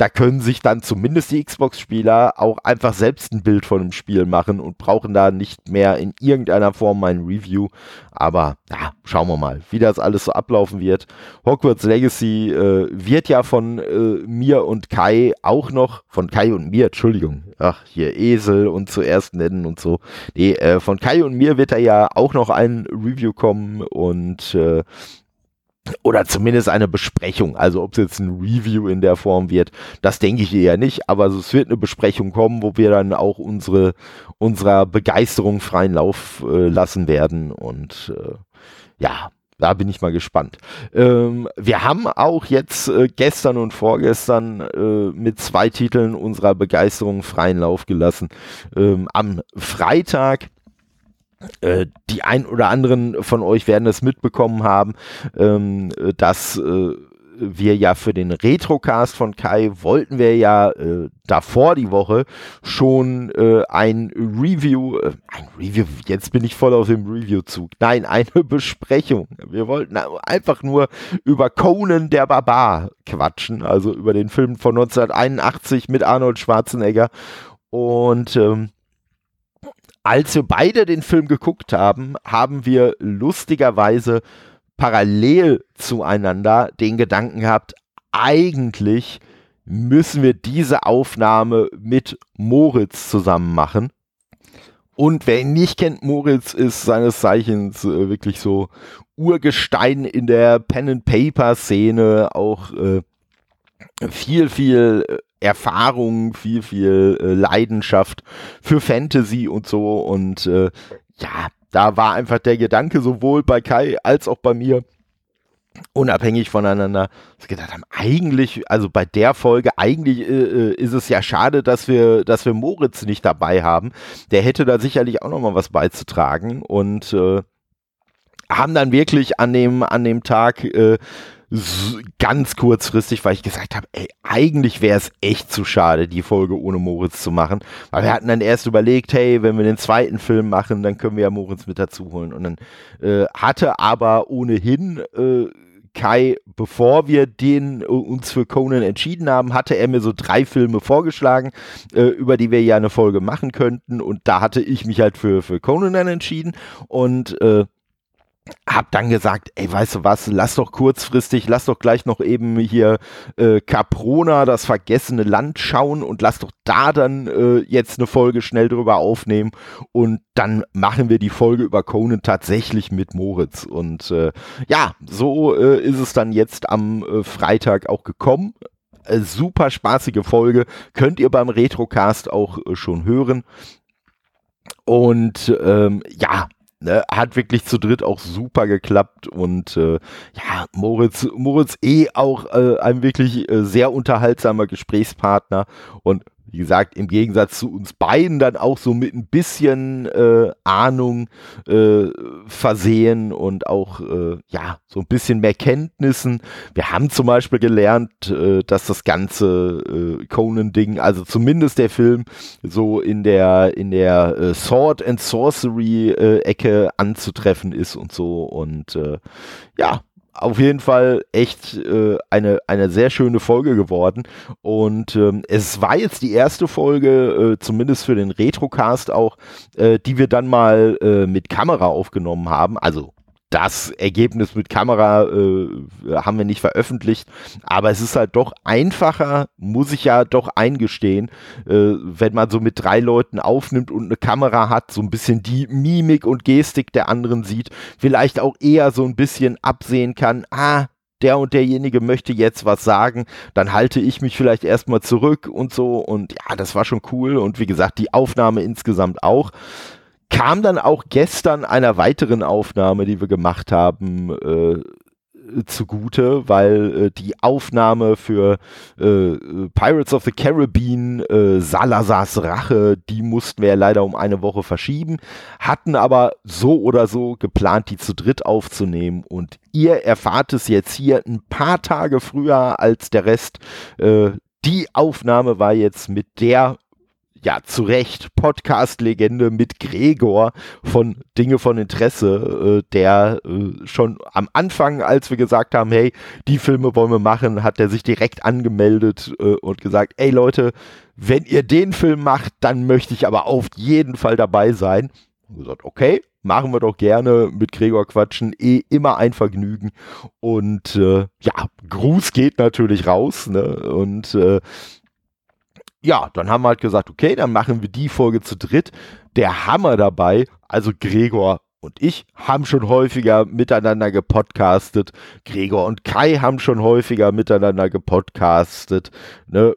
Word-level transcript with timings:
da 0.00 0.08
können 0.08 0.40
sich 0.40 0.60
dann 0.60 0.80
zumindest 0.80 1.30
die 1.30 1.44
Xbox-Spieler 1.44 2.32
auch 2.38 2.56
einfach 2.64 2.94
selbst 2.94 3.34
ein 3.34 3.42
Bild 3.42 3.66
von 3.66 3.80
dem 3.80 3.92
Spiel 3.92 4.24
machen 4.24 4.58
und 4.58 4.78
brauchen 4.78 5.12
da 5.12 5.30
nicht 5.30 5.68
mehr 5.68 5.98
in 5.98 6.14
irgendeiner 6.20 6.72
Form 6.72 7.00
mein 7.00 7.26
Review. 7.26 7.68
Aber 8.10 8.56
ja, 8.70 8.92
schauen 9.04 9.28
wir 9.28 9.36
mal, 9.36 9.60
wie 9.70 9.78
das 9.78 9.98
alles 9.98 10.24
so 10.24 10.32
ablaufen 10.32 10.80
wird. 10.80 11.06
Hogwarts 11.44 11.84
Legacy 11.84 12.50
äh, 12.50 12.88
wird 12.90 13.28
ja 13.28 13.42
von 13.42 13.78
äh, 13.78 14.26
mir 14.26 14.64
und 14.64 14.88
Kai 14.88 15.34
auch 15.42 15.70
noch, 15.70 16.02
von 16.08 16.30
Kai 16.30 16.54
und 16.54 16.70
mir, 16.70 16.86
Entschuldigung, 16.86 17.44
ach, 17.58 17.84
hier 17.84 18.16
Esel 18.16 18.68
und 18.68 18.88
zuerst 18.90 19.34
nennen 19.34 19.66
und 19.66 19.80
so. 19.80 19.98
Nee, 20.34 20.52
äh, 20.52 20.80
von 20.80 20.98
Kai 20.98 21.22
und 21.22 21.34
mir 21.34 21.58
wird 21.58 21.72
da 21.72 21.76
ja 21.76 22.08
auch 22.14 22.32
noch 22.32 22.48
ein 22.48 22.86
Review 22.90 23.34
kommen 23.34 23.82
und 23.82 24.54
äh, 24.54 24.82
oder 26.02 26.24
zumindest 26.24 26.68
eine 26.68 26.88
Besprechung. 26.88 27.56
Also 27.56 27.82
ob 27.82 27.92
es 27.92 27.98
jetzt 27.98 28.20
ein 28.20 28.40
Review 28.40 28.88
in 28.88 29.00
der 29.00 29.16
Form 29.16 29.50
wird, 29.50 29.70
das 30.02 30.18
denke 30.18 30.42
ich 30.42 30.54
eher 30.54 30.76
nicht. 30.76 31.08
Aber 31.08 31.26
es 31.26 31.52
wird 31.52 31.68
eine 31.68 31.76
Besprechung 31.76 32.32
kommen, 32.32 32.62
wo 32.62 32.76
wir 32.76 32.90
dann 32.90 33.12
auch 33.12 33.38
unsere 33.38 33.94
unserer 34.38 34.86
Begeisterung 34.86 35.60
freien 35.60 35.94
Lauf 35.94 36.44
äh, 36.46 36.68
lassen 36.68 37.08
werden. 37.08 37.50
Und 37.52 38.12
äh, 38.16 38.34
ja, 38.98 39.30
da 39.58 39.74
bin 39.74 39.88
ich 39.88 40.00
mal 40.00 40.12
gespannt. 40.12 40.58
Ähm, 40.94 41.48
wir 41.56 41.84
haben 41.84 42.06
auch 42.06 42.46
jetzt 42.46 42.88
äh, 42.88 43.08
gestern 43.08 43.56
und 43.56 43.72
vorgestern 43.72 44.60
äh, 44.60 45.12
mit 45.12 45.38
zwei 45.38 45.68
Titeln 45.68 46.14
unserer 46.14 46.54
Begeisterung 46.54 47.22
freien 47.22 47.58
Lauf 47.58 47.86
gelassen. 47.86 48.28
Ähm, 48.74 49.08
am 49.12 49.42
Freitag 49.54 50.48
die 52.10 52.22
ein 52.22 52.44
oder 52.44 52.68
anderen 52.68 53.22
von 53.22 53.42
euch 53.42 53.66
werden 53.66 53.86
es 53.86 54.02
mitbekommen 54.02 54.62
haben, 54.62 54.94
ähm, 55.38 55.90
dass 56.16 56.58
äh, 56.58 56.94
wir 57.40 57.76
ja 57.76 57.94
für 57.94 58.12
den 58.12 58.30
Retrocast 58.30 59.16
von 59.16 59.34
Kai 59.34 59.70
wollten 59.80 60.18
wir 60.18 60.36
ja 60.36 60.70
äh, 60.70 61.08
davor 61.26 61.74
die 61.74 61.90
Woche 61.90 62.24
schon 62.62 63.30
äh, 63.30 63.62
ein 63.68 64.10
Review, 64.14 64.98
äh, 64.98 65.12
ein 65.28 65.48
Review, 65.58 65.86
jetzt 66.06 66.32
bin 66.32 66.44
ich 66.44 66.54
voll 66.54 66.74
auf 66.74 66.88
dem 66.88 67.06
Review-Zug. 67.06 67.70
Nein, 67.80 68.04
eine 68.04 68.26
Besprechung. 68.44 69.28
Wir 69.48 69.66
wollten 69.66 69.96
einfach 69.96 70.62
nur 70.62 70.88
über 71.24 71.50
Conan 71.50 72.10
der 72.10 72.26
Barbar 72.26 72.90
quatschen, 73.06 73.62
also 73.62 73.94
über 73.94 74.12
den 74.12 74.28
Film 74.28 74.56
von 74.56 74.76
1981 74.76 75.88
mit 75.88 76.02
Arnold 76.02 76.38
Schwarzenegger. 76.38 77.08
Und 77.70 78.36
ähm, 78.36 78.70
als 80.02 80.34
wir 80.34 80.42
beide 80.42 80.86
den 80.86 81.02
Film 81.02 81.26
geguckt 81.26 81.72
haben, 81.72 82.14
haben 82.24 82.64
wir 82.66 82.94
lustigerweise 82.98 84.22
parallel 84.76 85.64
zueinander 85.74 86.70
den 86.80 86.96
Gedanken 86.96 87.40
gehabt, 87.40 87.74
eigentlich 88.12 89.20
müssen 89.64 90.22
wir 90.22 90.34
diese 90.34 90.84
Aufnahme 90.84 91.68
mit 91.78 92.18
Moritz 92.36 93.10
zusammen 93.10 93.54
machen. 93.54 93.92
Und 94.96 95.26
wer 95.26 95.40
ihn 95.40 95.52
nicht 95.52 95.78
kennt, 95.78 96.02
Moritz 96.02 96.52
ist 96.54 96.82
seines 96.82 97.20
Zeichens 97.20 97.84
äh, 97.84 98.08
wirklich 98.08 98.40
so 98.40 98.68
Urgestein 99.16 100.04
in 100.04 100.26
der 100.26 100.58
Pen-and-Paper-Szene, 100.58 102.30
auch 102.34 102.72
äh, 102.72 103.02
viel, 104.10 104.48
viel 104.48 105.04
äh, 105.08 105.18
Erfahrung, 105.40 106.34
viel, 106.34 106.62
viel 106.62 107.18
äh, 107.20 107.34
Leidenschaft 107.34 108.22
für 108.62 108.80
Fantasy 108.80 109.48
und 109.48 109.66
so. 109.66 110.00
Und 110.00 110.46
äh, 110.46 110.70
ja, 111.18 111.48
da 111.70 111.96
war 111.96 112.14
einfach 112.14 112.38
der 112.38 112.56
Gedanke 112.56 113.00
sowohl 113.00 113.42
bei 113.42 113.60
Kai 113.60 113.96
als 114.02 114.28
auch 114.28 114.38
bei 114.38 114.54
mir 114.54 114.84
unabhängig 115.92 116.50
voneinander 116.50 117.08
dass 117.38 117.48
wir 117.48 117.56
gedacht 117.56 117.72
haben, 117.72 117.84
eigentlich, 117.90 118.68
also 118.70 118.90
bei 118.90 119.04
der 119.04 119.34
Folge, 119.34 119.70
eigentlich 119.76 120.20
äh, 120.20 120.70
äh, 120.70 120.74
ist 120.74 120.92
es 120.92 121.08
ja 121.08 121.22
schade, 121.22 121.62
dass 121.62 121.88
wir, 121.88 122.24
dass 122.24 122.44
wir 122.44 122.54
Moritz 122.54 123.06
nicht 123.06 123.24
dabei 123.24 123.62
haben. 123.62 123.92
Der 124.30 124.42
hätte 124.42 124.64
da 124.64 124.78
sicherlich 124.78 125.22
auch 125.22 125.30
noch 125.30 125.40
mal 125.40 125.54
was 125.54 125.68
beizutragen 125.68 126.62
und 126.62 127.12
äh, 127.12 127.42
haben 128.50 128.74
dann 128.74 128.92
wirklich 128.92 129.38
an 129.38 129.52
dem, 129.52 129.82
an 129.82 130.04
dem 130.04 130.22
Tag 130.22 130.64
äh, 130.64 130.98
ganz 132.18 132.54
kurzfristig, 132.54 133.24
weil 133.24 133.34
ich 133.34 133.42
gesagt 133.42 133.74
habe, 133.74 133.88
ey, 133.92 134.08
eigentlich 134.22 134.82
wäre 134.82 134.96
es 134.96 135.10
echt 135.20 135.52
zu 135.52 135.64
schade, 135.64 136.06
die 136.06 136.22
Folge 136.22 136.58
ohne 136.58 136.78
Moritz 136.78 137.22
zu 137.22 137.30
machen. 137.30 137.60
Weil 137.90 138.04
wir 138.04 138.12
hatten 138.12 138.28
dann 138.28 138.40
erst 138.40 138.66
überlegt, 138.66 139.12
hey, 139.12 139.42
wenn 139.42 139.56
wir 139.56 139.64
den 139.64 139.76
zweiten 139.78 140.18
Film 140.18 140.48
machen, 140.48 140.82
dann 140.82 140.96
können 140.96 141.16
wir 141.16 141.22
ja 141.22 141.30
Moritz 141.30 141.66
mit 141.66 141.78
dazu 141.78 142.12
holen. 142.12 142.32
Und 142.32 142.44
dann 142.44 142.56
äh, 143.00 143.26
hatte 143.34 143.78
aber 143.80 144.30
ohnehin 144.30 145.02
äh, 145.16 145.46
Kai, 145.92 146.36
bevor 146.56 147.08
wir 147.08 147.26
den 147.26 147.82
äh, 147.82 147.86
uns 147.86 148.30
für 148.30 148.46
Conan 148.46 148.82
entschieden 148.82 149.28
haben, 149.28 149.54
hatte 149.54 149.74
er 149.74 149.88
mir 149.88 150.00
so 150.00 150.12
drei 150.14 150.44
Filme 150.44 150.80
vorgeschlagen, 150.80 151.50
äh, 151.94 152.02
über 152.02 152.36
die 152.36 152.50
wir 152.50 152.62
ja 152.62 152.76
eine 152.76 152.90
Folge 152.90 153.20
machen 153.20 153.50
könnten. 153.52 154.00
Und 154.00 154.20
da 154.24 154.40
hatte 154.40 154.60
ich 154.60 154.84
mich 154.84 155.00
halt 155.00 155.18
für, 155.18 155.42
für 155.42 155.58
Conan 155.58 155.94
dann 155.94 156.06
entschieden. 156.06 156.52
Und 156.86 157.40
äh, 157.40 157.64
hab 158.68 158.90
dann 158.90 159.10
gesagt, 159.10 159.50
ey, 159.54 159.70
weißt 159.70 159.96
du 159.96 160.04
was, 160.04 160.26
lass 160.26 160.54
doch 160.54 160.72
kurzfristig, 160.72 161.48
lass 161.48 161.66
doch 161.66 161.78
gleich 161.78 162.06
noch 162.06 162.20
eben 162.20 162.58
hier 162.58 162.98
äh, 163.36 163.60
Caprona, 163.60 164.44
das 164.44 164.64
vergessene 164.64 165.22
Land 165.22 165.58
schauen 165.58 166.02
und 166.02 166.22
lass 166.22 166.38
doch 166.38 166.50
da 166.64 166.92
dann 166.92 167.26
äh, 167.26 167.58
jetzt 167.58 167.98
eine 167.98 168.06
Folge 168.06 168.42
schnell 168.42 168.68
drüber 168.68 168.96
aufnehmen 168.96 169.50
und 169.92 170.20
dann 170.34 170.64
machen 170.72 171.08
wir 171.08 171.18
die 171.18 171.30
Folge 171.30 171.62
über 171.62 171.82
Conan 171.82 172.22
tatsächlich 172.22 172.90
mit 172.90 173.14
Moritz 173.14 173.64
und 173.64 174.10
äh, 174.10 174.32
ja, 174.68 174.94
so 175.06 175.54
äh, 175.54 175.80
ist 175.80 175.98
es 175.98 176.12
dann 176.12 176.32
jetzt 176.32 176.68
am 176.68 177.02
äh, 177.02 177.22
Freitag 177.22 177.88
auch 177.88 178.04
gekommen. 178.04 178.54
Äh, 179.04 179.20
super 179.20 179.70
spaßige 179.70 180.24
Folge, 180.24 180.64
könnt 180.94 181.20
ihr 181.20 181.30
beim 181.30 181.48
Retrocast 181.48 182.32
auch 182.32 182.58
schon 182.72 183.04
hören. 183.04 183.44
Und 184.84 185.56
ähm, 185.62 186.02
ja, 186.08 186.48
Ne, 186.82 187.02
hat 187.10 187.36
wirklich 187.36 187.66
zu 187.66 187.76
dritt 187.76 188.02
auch 188.02 188.18
super 188.18 188.66
geklappt 188.66 189.28
und 189.28 189.76
äh, 189.76 189.98
ja, 190.32 190.64
Moritz, 190.72 191.28
Moritz 191.34 191.76
eh 191.82 192.08
auch 192.14 192.46
äh, 192.54 192.78
ein 192.78 193.02
wirklich 193.02 193.50
äh, 193.50 193.64
sehr 193.64 193.92
unterhaltsamer 193.92 194.66
Gesprächspartner 194.66 195.66
und 196.02 196.24
wie 196.50 196.58
gesagt, 196.58 196.96
im 196.96 197.06
Gegensatz 197.06 197.58
zu 197.58 197.72
uns 197.72 197.92
beiden 197.92 198.38
dann 198.38 198.56
auch 198.56 198.78
so 198.78 198.94
mit 198.94 199.14
ein 199.14 199.26
bisschen 199.26 200.06
äh, 200.06 200.52
Ahnung 200.64 201.28
äh, 201.66 202.06
versehen 202.46 203.32
und 203.32 203.66
auch 203.66 204.00
äh, 204.00 204.38
ja 204.48 204.78
so 204.86 205.00
ein 205.00 205.06
bisschen 205.06 205.40
mehr 205.40 205.54
Kenntnissen. 205.54 206.40
Wir 206.74 206.90
haben 206.90 207.10
zum 207.10 207.26
Beispiel 207.26 207.58
gelernt, 207.58 208.30
äh, 208.30 208.62
dass 208.66 208.86
das 208.86 209.04
ganze 209.04 210.18
äh, 210.20 210.26
Conan-Ding, 210.26 210.98
also 210.98 211.24
zumindest 211.24 211.78
der 211.78 211.90
Film, 211.90 212.24
so 212.62 213.00
in 213.00 213.22
der 213.22 213.76
in 213.76 213.90
der 213.90 214.36
äh, 214.38 214.54
Sword 214.54 215.06
and 215.06 215.20
Sorcery 215.20 216.10
äh, 216.10 216.40
Ecke 216.40 216.90
anzutreffen 216.96 217.72
ist 217.72 217.96
und 217.96 218.12
so 218.12 218.44
und 218.44 218.98
ja, 219.78 220.02
auf 220.40 220.58
jeden 220.58 220.80
Fall 220.80 221.22
echt 221.32 221.76
äh, 221.76 222.18
eine, 222.30 222.58
eine 222.66 222.90
sehr 222.90 223.10
schöne 223.10 223.40
Folge 223.40 223.76
geworden. 223.76 224.22
Und 224.62 225.16
ähm, 225.16 225.42
es 225.48 225.80
war 225.80 225.96
jetzt 225.96 226.22
die 226.22 226.32
erste 226.32 226.68
Folge, 226.68 227.52
äh, 227.52 227.58
zumindest 227.58 228.06
für 228.06 228.14
den 228.14 228.30
Retrocast 228.30 229.10
auch, 229.10 229.36
äh, 229.76 229.98
die 229.98 230.18
wir 230.18 230.28
dann 230.28 230.46
mal 230.46 230.98
äh, 231.02 231.26
mit 231.26 231.48
Kamera 231.48 231.86
aufgenommen 231.86 232.48
haben. 232.48 232.78
Also 232.78 233.12
das 233.50 233.90
Ergebnis 233.90 234.54
mit 234.54 234.68
Kamera 234.68 235.24
äh, 235.24 235.68
haben 236.14 236.38
wir 236.38 236.44
nicht 236.44 236.60
veröffentlicht, 236.60 237.28
aber 237.64 237.90
es 237.90 238.00
ist 238.00 238.14
halt 238.14 238.36
doch 238.36 238.52
einfacher, 238.62 239.48
muss 239.56 239.92
ich 239.92 240.04
ja 240.04 240.24
doch 240.24 240.48
eingestehen, 240.54 241.30
äh, 241.66 241.94
wenn 242.00 242.32
man 242.32 242.48
so 242.48 242.60
mit 242.60 242.82
drei 242.82 243.00
Leuten 243.00 243.40
aufnimmt 243.40 243.90
und 243.90 244.04
eine 244.06 244.16
Kamera 244.16 244.68
hat, 244.68 244.92
so 244.92 245.02
ein 245.02 245.10
bisschen 245.10 245.42
die 245.42 245.66
Mimik 245.66 246.26
und 246.26 246.44
Gestik 246.44 246.92
der 246.92 247.08
anderen 247.08 247.42
sieht, 247.42 247.70
vielleicht 247.98 248.38
auch 248.38 248.54
eher 248.60 248.92
so 248.92 249.04
ein 249.04 249.16
bisschen 249.16 249.58
absehen 249.62 250.14
kann, 250.14 250.46
ah, 250.50 250.86
der 251.22 251.38
und 251.38 251.52
derjenige 251.52 252.00
möchte 252.00 252.32
jetzt 252.32 252.64
was 252.64 252.84
sagen, 252.84 253.26
dann 253.52 253.72
halte 253.72 254.00
ich 254.00 254.22
mich 254.22 254.36
vielleicht 254.36 254.64
erstmal 254.64 255.00
zurück 255.00 255.48
und 255.52 255.74
so 255.74 255.98
und 255.98 256.32
ja, 256.32 256.56
das 256.56 256.74
war 256.74 256.84
schon 256.84 257.02
cool 257.12 257.36
und 257.36 257.58
wie 257.58 257.66
gesagt, 257.66 257.98
die 257.98 258.12
Aufnahme 258.14 258.62
insgesamt 258.62 259.22
auch 259.22 259.50
kam 260.30 260.62
dann 260.62 260.78
auch 260.78 261.04
gestern 261.08 261.64
einer 261.64 261.96
weiteren 261.96 262.42
Aufnahme, 262.42 263.04
die 263.04 263.20
wir 263.20 263.28
gemacht 263.28 263.72
haben, 263.72 264.30
äh, 264.30 264.80
zugute, 265.66 266.48
weil 266.48 267.06
äh, 267.06 267.10
die 267.10 267.34
Aufnahme 267.42 268.16
für 268.16 268.58
äh, 268.98 269.36
Pirates 269.74 270.14
of 270.14 270.24
the 270.24 270.32
Caribbean, 270.32 271.20
äh, 271.20 271.60
Salazars 271.60 272.42
Rache, 272.42 272.96
die 273.08 273.22
mussten 273.22 273.62
wir 273.62 273.70
ja 273.70 273.74
leider 273.74 274.04
um 274.04 274.14
eine 274.14 274.42
Woche 274.42 274.62
verschieben, 274.62 275.18
hatten 275.58 275.96
aber 275.96 276.32
so 276.44 276.80
oder 276.80 277.06
so 277.06 277.36
geplant, 277.38 277.90
die 277.90 277.96
zu 277.96 278.14
dritt 278.14 278.46
aufzunehmen 278.46 279.24
und 279.28 279.58
ihr 279.72 280.04
erfahrt 280.04 280.52
es 280.52 280.68
jetzt 280.68 280.94
hier 280.94 281.22
ein 281.26 281.40
paar 281.48 281.82
Tage 281.82 282.20
früher 282.20 282.80
als 282.80 283.10
der 283.10 283.24
Rest. 283.24 283.58
Äh, 283.98 284.30
die 284.64 284.88
Aufnahme 284.92 285.58
war 285.58 285.72
jetzt 285.72 286.08
mit 286.08 286.40
der 286.40 286.76
ja, 287.42 287.58
zu 287.62 287.84
Recht 287.84 288.34
Podcast-Legende 288.34 289.50
mit 289.50 289.80
Gregor 289.80 290.52
von 290.84 291.16
Dinge 291.38 291.58
von 291.58 291.78
Interesse, 291.78 292.80
äh, 292.80 292.88
der 292.92 293.40
äh, 293.44 293.86
schon 293.86 294.18
am 294.32 294.48
Anfang, 294.52 295.02
als 295.02 295.30
wir 295.30 295.36
gesagt 295.36 295.74
haben, 295.74 295.90
hey, 295.90 296.12
die 296.48 296.58
Filme 296.58 296.94
wollen 296.94 297.10
wir 297.10 297.18
machen, 297.18 297.62
hat 297.62 297.80
er 297.80 297.88
sich 297.88 298.02
direkt 298.02 298.44
angemeldet 298.44 299.32
äh, 299.38 299.54
und 299.54 299.80
gesagt, 299.80 300.14
ey 300.16 300.30
Leute, 300.30 300.72
wenn 301.16 301.44
ihr 301.44 301.62
den 301.62 301.92
Film 301.92 302.22
macht, 302.22 302.52
dann 302.60 302.86
möchte 302.86 303.14
ich 303.14 303.26
aber 303.26 303.46
auf 303.46 303.66
jeden 303.76 304.16
Fall 304.16 304.36
dabei 304.36 304.72
sein. 304.72 305.10
Und 305.48 305.58
gesagt, 305.58 305.84
okay, 305.84 306.22
machen 306.42 306.72
wir 306.72 306.80
doch 306.80 306.96
gerne 306.96 307.50
mit 307.52 307.72
Gregor 307.72 308.06
quatschen, 308.06 308.54
eh 308.58 308.82
immer 308.88 309.18
ein 309.18 309.32
Vergnügen. 309.32 309.90
Und 310.40 310.96
äh, 310.96 311.26
ja, 311.40 311.66
Gruß 311.88 312.32
geht 312.32 312.58
natürlich 312.58 313.06
raus, 313.06 313.48
ne? 313.48 313.76
Und 313.90 314.34
äh, 314.34 314.60
ja, 316.02 316.30
dann 316.32 316.48
haben 316.48 316.62
wir 316.62 316.68
halt 316.68 316.80
gesagt, 316.80 317.10
okay, 317.10 317.36
dann 317.36 317.52
machen 317.52 317.82
wir 317.82 317.88
die 317.88 318.08
Folge 318.08 318.40
zu 318.40 318.56
dritt. 318.56 318.90
Der 319.36 319.66
Hammer 319.66 319.96
dabei, 319.96 320.46
also 320.68 320.92
Gregor 320.98 321.60
und 321.80 322.00
ich 322.02 322.26
haben 322.34 322.66
schon 322.66 322.88
häufiger 322.88 323.46
miteinander 323.46 324.10
gepodcastet. 324.10 325.12
Gregor 325.44 325.86
und 325.86 326.04
Kai 326.04 326.36
haben 326.36 326.58
schon 326.58 326.80
häufiger 326.80 327.32
miteinander 327.32 327.88
gepodcastet. 327.88 329.10
Ne? 329.46 329.74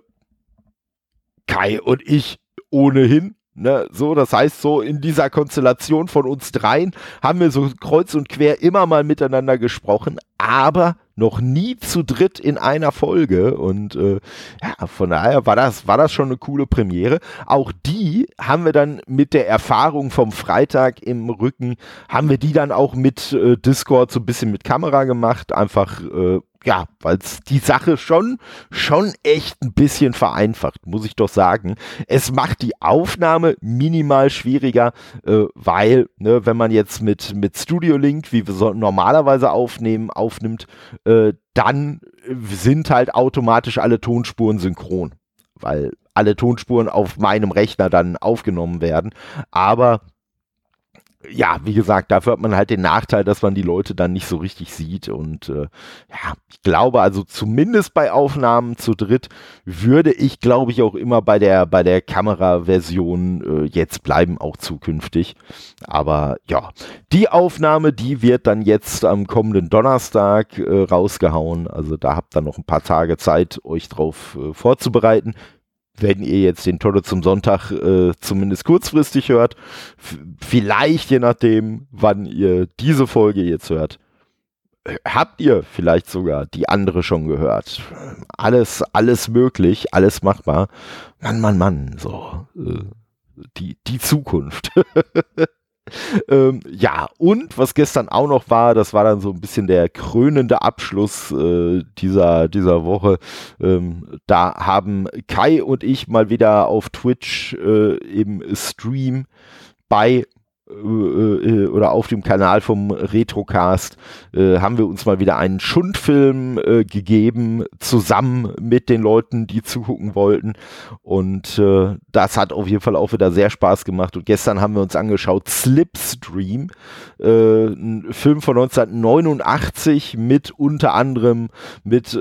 Kai 1.47 1.81
und 1.81 2.01
ich 2.05 2.39
ohnehin. 2.69 3.35
Ne, 3.55 3.87
so, 3.91 4.15
das 4.15 4.33
heißt, 4.33 4.63
so 4.63 4.81
in 4.81 4.99
dieser 4.99 5.29
Konstellation 5.29 6.07
von 6.07 6.25
uns 6.25 6.51
dreien 6.51 6.91
haben 7.21 7.39
wir 7.39 7.51
so 7.51 7.69
kreuz 7.79 8.15
und 8.15 8.27
quer 8.27 8.63
immer 8.63 8.87
mal 8.87 9.03
miteinander 9.03 9.59
gesprochen, 9.59 10.17
aber 10.39 10.95
noch 11.15 11.41
nie 11.41 11.77
zu 11.77 12.03
dritt 12.03 12.39
in 12.39 12.57
einer 12.57 12.91
Folge 12.91 13.57
und 13.57 13.95
äh, 13.95 14.19
ja, 14.61 14.87
von 14.87 15.09
daher 15.09 15.45
war 15.45 15.55
das, 15.55 15.87
war 15.87 15.97
das 15.97 16.11
schon 16.11 16.27
eine 16.27 16.37
coole 16.37 16.65
Premiere. 16.65 17.19
Auch 17.45 17.71
die 17.85 18.27
haben 18.39 18.65
wir 18.65 18.71
dann 18.71 19.01
mit 19.07 19.33
der 19.33 19.47
Erfahrung 19.47 20.11
vom 20.11 20.31
Freitag 20.31 21.03
im 21.03 21.29
Rücken, 21.29 21.75
haben 22.09 22.29
wir 22.29 22.37
die 22.37 22.53
dann 22.53 22.71
auch 22.71 22.95
mit 22.95 23.33
äh, 23.33 23.57
Discord 23.57 24.11
so 24.11 24.19
ein 24.19 24.25
bisschen 24.25 24.51
mit 24.51 24.63
Kamera 24.63 25.03
gemacht, 25.03 25.53
einfach 25.53 26.01
äh, 26.01 26.39
ja, 26.63 26.85
weil 27.01 27.17
es 27.17 27.39
die 27.41 27.59
Sache 27.59 27.97
schon, 27.97 28.37
schon 28.71 29.13
echt 29.23 29.61
ein 29.61 29.73
bisschen 29.73 30.13
vereinfacht, 30.13 30.85
muss 30.85 31.05
ich 31.05 31.15
doch 31.15 31.29
sagen. 31.29 31.75
Es 32.07 32.31
macht 32.31 32.61
die 32.61 32.81
Aufnahme 32.81 33.55
minimal 33.61 34.29
schwieriger, 34.29 34.93
äh, 35.25 35.45
weil, 35.55 36.07
ne, 36.17 36.45
wenn 36.45 36.57
man 36.57 36.71
jetzt 36.71 37.01
mit, 37.01 37.35
mit 37.35 37.57
Studio 37.57 37.97
Link, 37.97 38.31
wie 38.31 38.47
wir 38.47 38.53
so 38.53 38.73
normalerweise 38.73 39.51
aufnehmen, 39.51 40.09
aufnimmt, 40.09 40.67
äh, 41.05 41.33
dann 41.53 41.99
sind 42.41 42.89
halt 42.89 43.13
automatisch 43.13 43.77
alle 43.77 43.99
Tonspuren 43.99 44.59
synchron, 44.59 45.13
weil 45.55 45.91
alle 46.13 46.35
Tonspuren 46.35 46.89
auf 46.89 47.17
meinem 47.17 47.51
Rechner 47.51 47.89
dann 47.89 48.17
aufgenommen 48.17 48.81
werden. 48.81 49.13
Aber 49.51 50.01
ja, 51.29 51.57
wie 51.63 51.73
gesagt, 51.73 52.11
dafür 52.11 52.33
hat 52.33 52.39
man 52.39 52.55
halt 52.55 52.69
den 52.69 52.81
Nachteil, 52.81 53.23
dass 53.23 53.41
man 53.41 53.55
die 53.55 53.61
Leute 53.61 53.95
dann 53.95 54.13
nicht 54.13 54.27
so 54.27 54.37
richtig 54.37 54.73
sieht. 54.73 55.09
Und 55.09 55.49
äh, 55.49 55.67
ja, 56.09 56.33
ich 56.49 56.61
glaube, 56.61 57.01
also 57.01 57.23
zumindest 57.23 57.93
bei 57.93 58.11
Aufnahmen 58.11 58.77
zu 58.77 58.93
dritt 58.93 59.29
würde 59.65 60.11
ich, 60.11 60.39
glaube 60.39 60.71
ich, 60.71 60.81
auch 60.81 60.95
immer 60.95 61.21
bei 61.21 61.39
der, 61.39 61.65
bei 61.65 61.83
der 61.83 62.01
Kameraversion 62.01 63.63
äh, 63.63 63.65
jetzt 63.65 64.03
bleiben, 64.03 64.37
auch 64.37 64.57
zukünftig. 64.57 65.35
Aber 65.85 66.37
ja, 66.47 66.69
die 67.11 67.29
Aufnahme, 67.29 67.93
die 67.93 68.21
wird 68.21 68.47
dann 68.47 68.61
jetzt 68.61 69.05
am 69.05 69.27
kommenden 69.27 69.69
Donnerstag 69.69 70.57
äh, 70.57 70.83
rausgehauen. 70.83 71.67
Also 71.67 71.97
da 71.97 72.15
habt 72.15 72.35
ihr 72.35 72.41
noch 72.41 72.57
ein 72.57 72.65
paar 72.65 72.83
Tage 72.83 73.17
Zeit, 73.17 73.59
euch 73.63 73.89
drauf 73.89 74.37
äh, 74.39 74.53
vorzubereiten 74.53 75.35
wenn 75.97 76.23
ihr 76.23 76.41
jetzt 76.41 76.65
den 76.65 76.79
Tode 76.79 77.03
zum 77.03 77.23
Sonntag 77.23 77.71
äh, 77.71 78.13
zumindest 78.19 78.65
kurzfristig 78.65 79.29
hört, 79.29 79.55
vielleicht 80.39 81.11
je 81.11 81.19
nachdem, 81.19 81.87
wann 81.91 82.25
ihr 82.25 82.67
diese 82.79 83.07
Folge 83.07 83.41
jetzt 83.41 83.69
hört, 83.69 83.99
habt 85.05 85.39
ihr 85.39 85.63
vielleicht 85.63 86.09
sogar 86.09 86.45
die 86.47 86.67
andere 86.67 87.03
schon 87.03 87.27
gehört. 87.27 87.81
Alles, 88.37 88.81
alles 88.93 89.27
möglich, 89.27 89.93
alles 89.93 90.23
machbar. 90.23 90.67
Mann, 91.21 91.39
Mann, 91.39 91.57
Mann, 91.57 91.95
so 91.97 92.47
äh, 92.57 92.83
die, 93.57 93.77
die 93.87 93.99
Zukunft. 93.99 94.71
ähm, 96.29 96.61
ja, 96.69 97.07
und 97.17 97.57
was 97.57 97.73
gestern 97.73 98.09
auch 98.09 98.27
noch 98.27 98.49
war, 98.49 98.73
das 98.73 98.93
war 98.93 99.03
dann 99.03 99.19
so 99.19 99.31
ein 99.31 99.41
bisschen 99.41 99.67
der 99.67 99.89
krönende 99.89 100.61
Abschluss 100.61 101.31
äh, 101.31 101.83
dieser, 101.97 102.47
dieser 102.47 102.85
Woche. 102.85 103.19
Ähm, 103.59 104.19
da 104.25 104.55
haben 104.55 105.07
Kai 105.27 105.63
und 105.63 105.83
ich 105.83 106.07
mal 106.07 106.29
wieder 106.29 106.67
auf 106.67 106.89
Twitch 106.89 107.53
äh, 107.55 107.95
im 107.97 108.43
Stream 108.55 109.25
bei 109.89 110.25
oder 110.81 111.91
auf 111.91 112.07
dem 112.07 112.23
Kanal 112.23 112.61
vom 112.61 112.91
Retrocast 112.91 113.97
äh, 114.33 114.59
haben 114.59 114.77
wir 114.77 114.87
uns 114.87 115.05
mal 115.05 115.19
wieder 115.19 115.37
einen 115.37 115.59
Schundfilm 115.59 116.57
äh, 116.57 116.83
gegeben, 116.83 117.63
zusammen 117.79 118.53
mit 118.61 118.89
den 118.89 119.01
Leuten, 119.01 119.47
die 119.47 119.61
zugucken 119.61 120.15
wollten. 120.15 120.53
Und 121.01 121.59
äh, 121.59 121.95
das 122.11 122.37
hat 122.37 122.53
auf 122.53 122.67
jeden 122.67 122.81
Fall 122.81 122.95
auch 122.95 123.13
wieder 123.13 123.31
sehr 123.31 123.49
Spaß 123.49 123.85
gemacht. 123.85 124.17
Und 124.17 124.25
gestern 124.25 124.61
haben 124.61 124.75
wir 124.75 124.81
uns 124.81 124.95
angeschaut 124.95 125.49
Slipstream, 125.49 126.69
äh, 127.19 127.65
ein 127.67 128.07
Film 128.11 128.41
von 128.41 128.57
1989 128.57 130.17
mit 130.17 130.51
unter 130.51 130.93
anderem 130.93 131.49
mit 131.83 132.17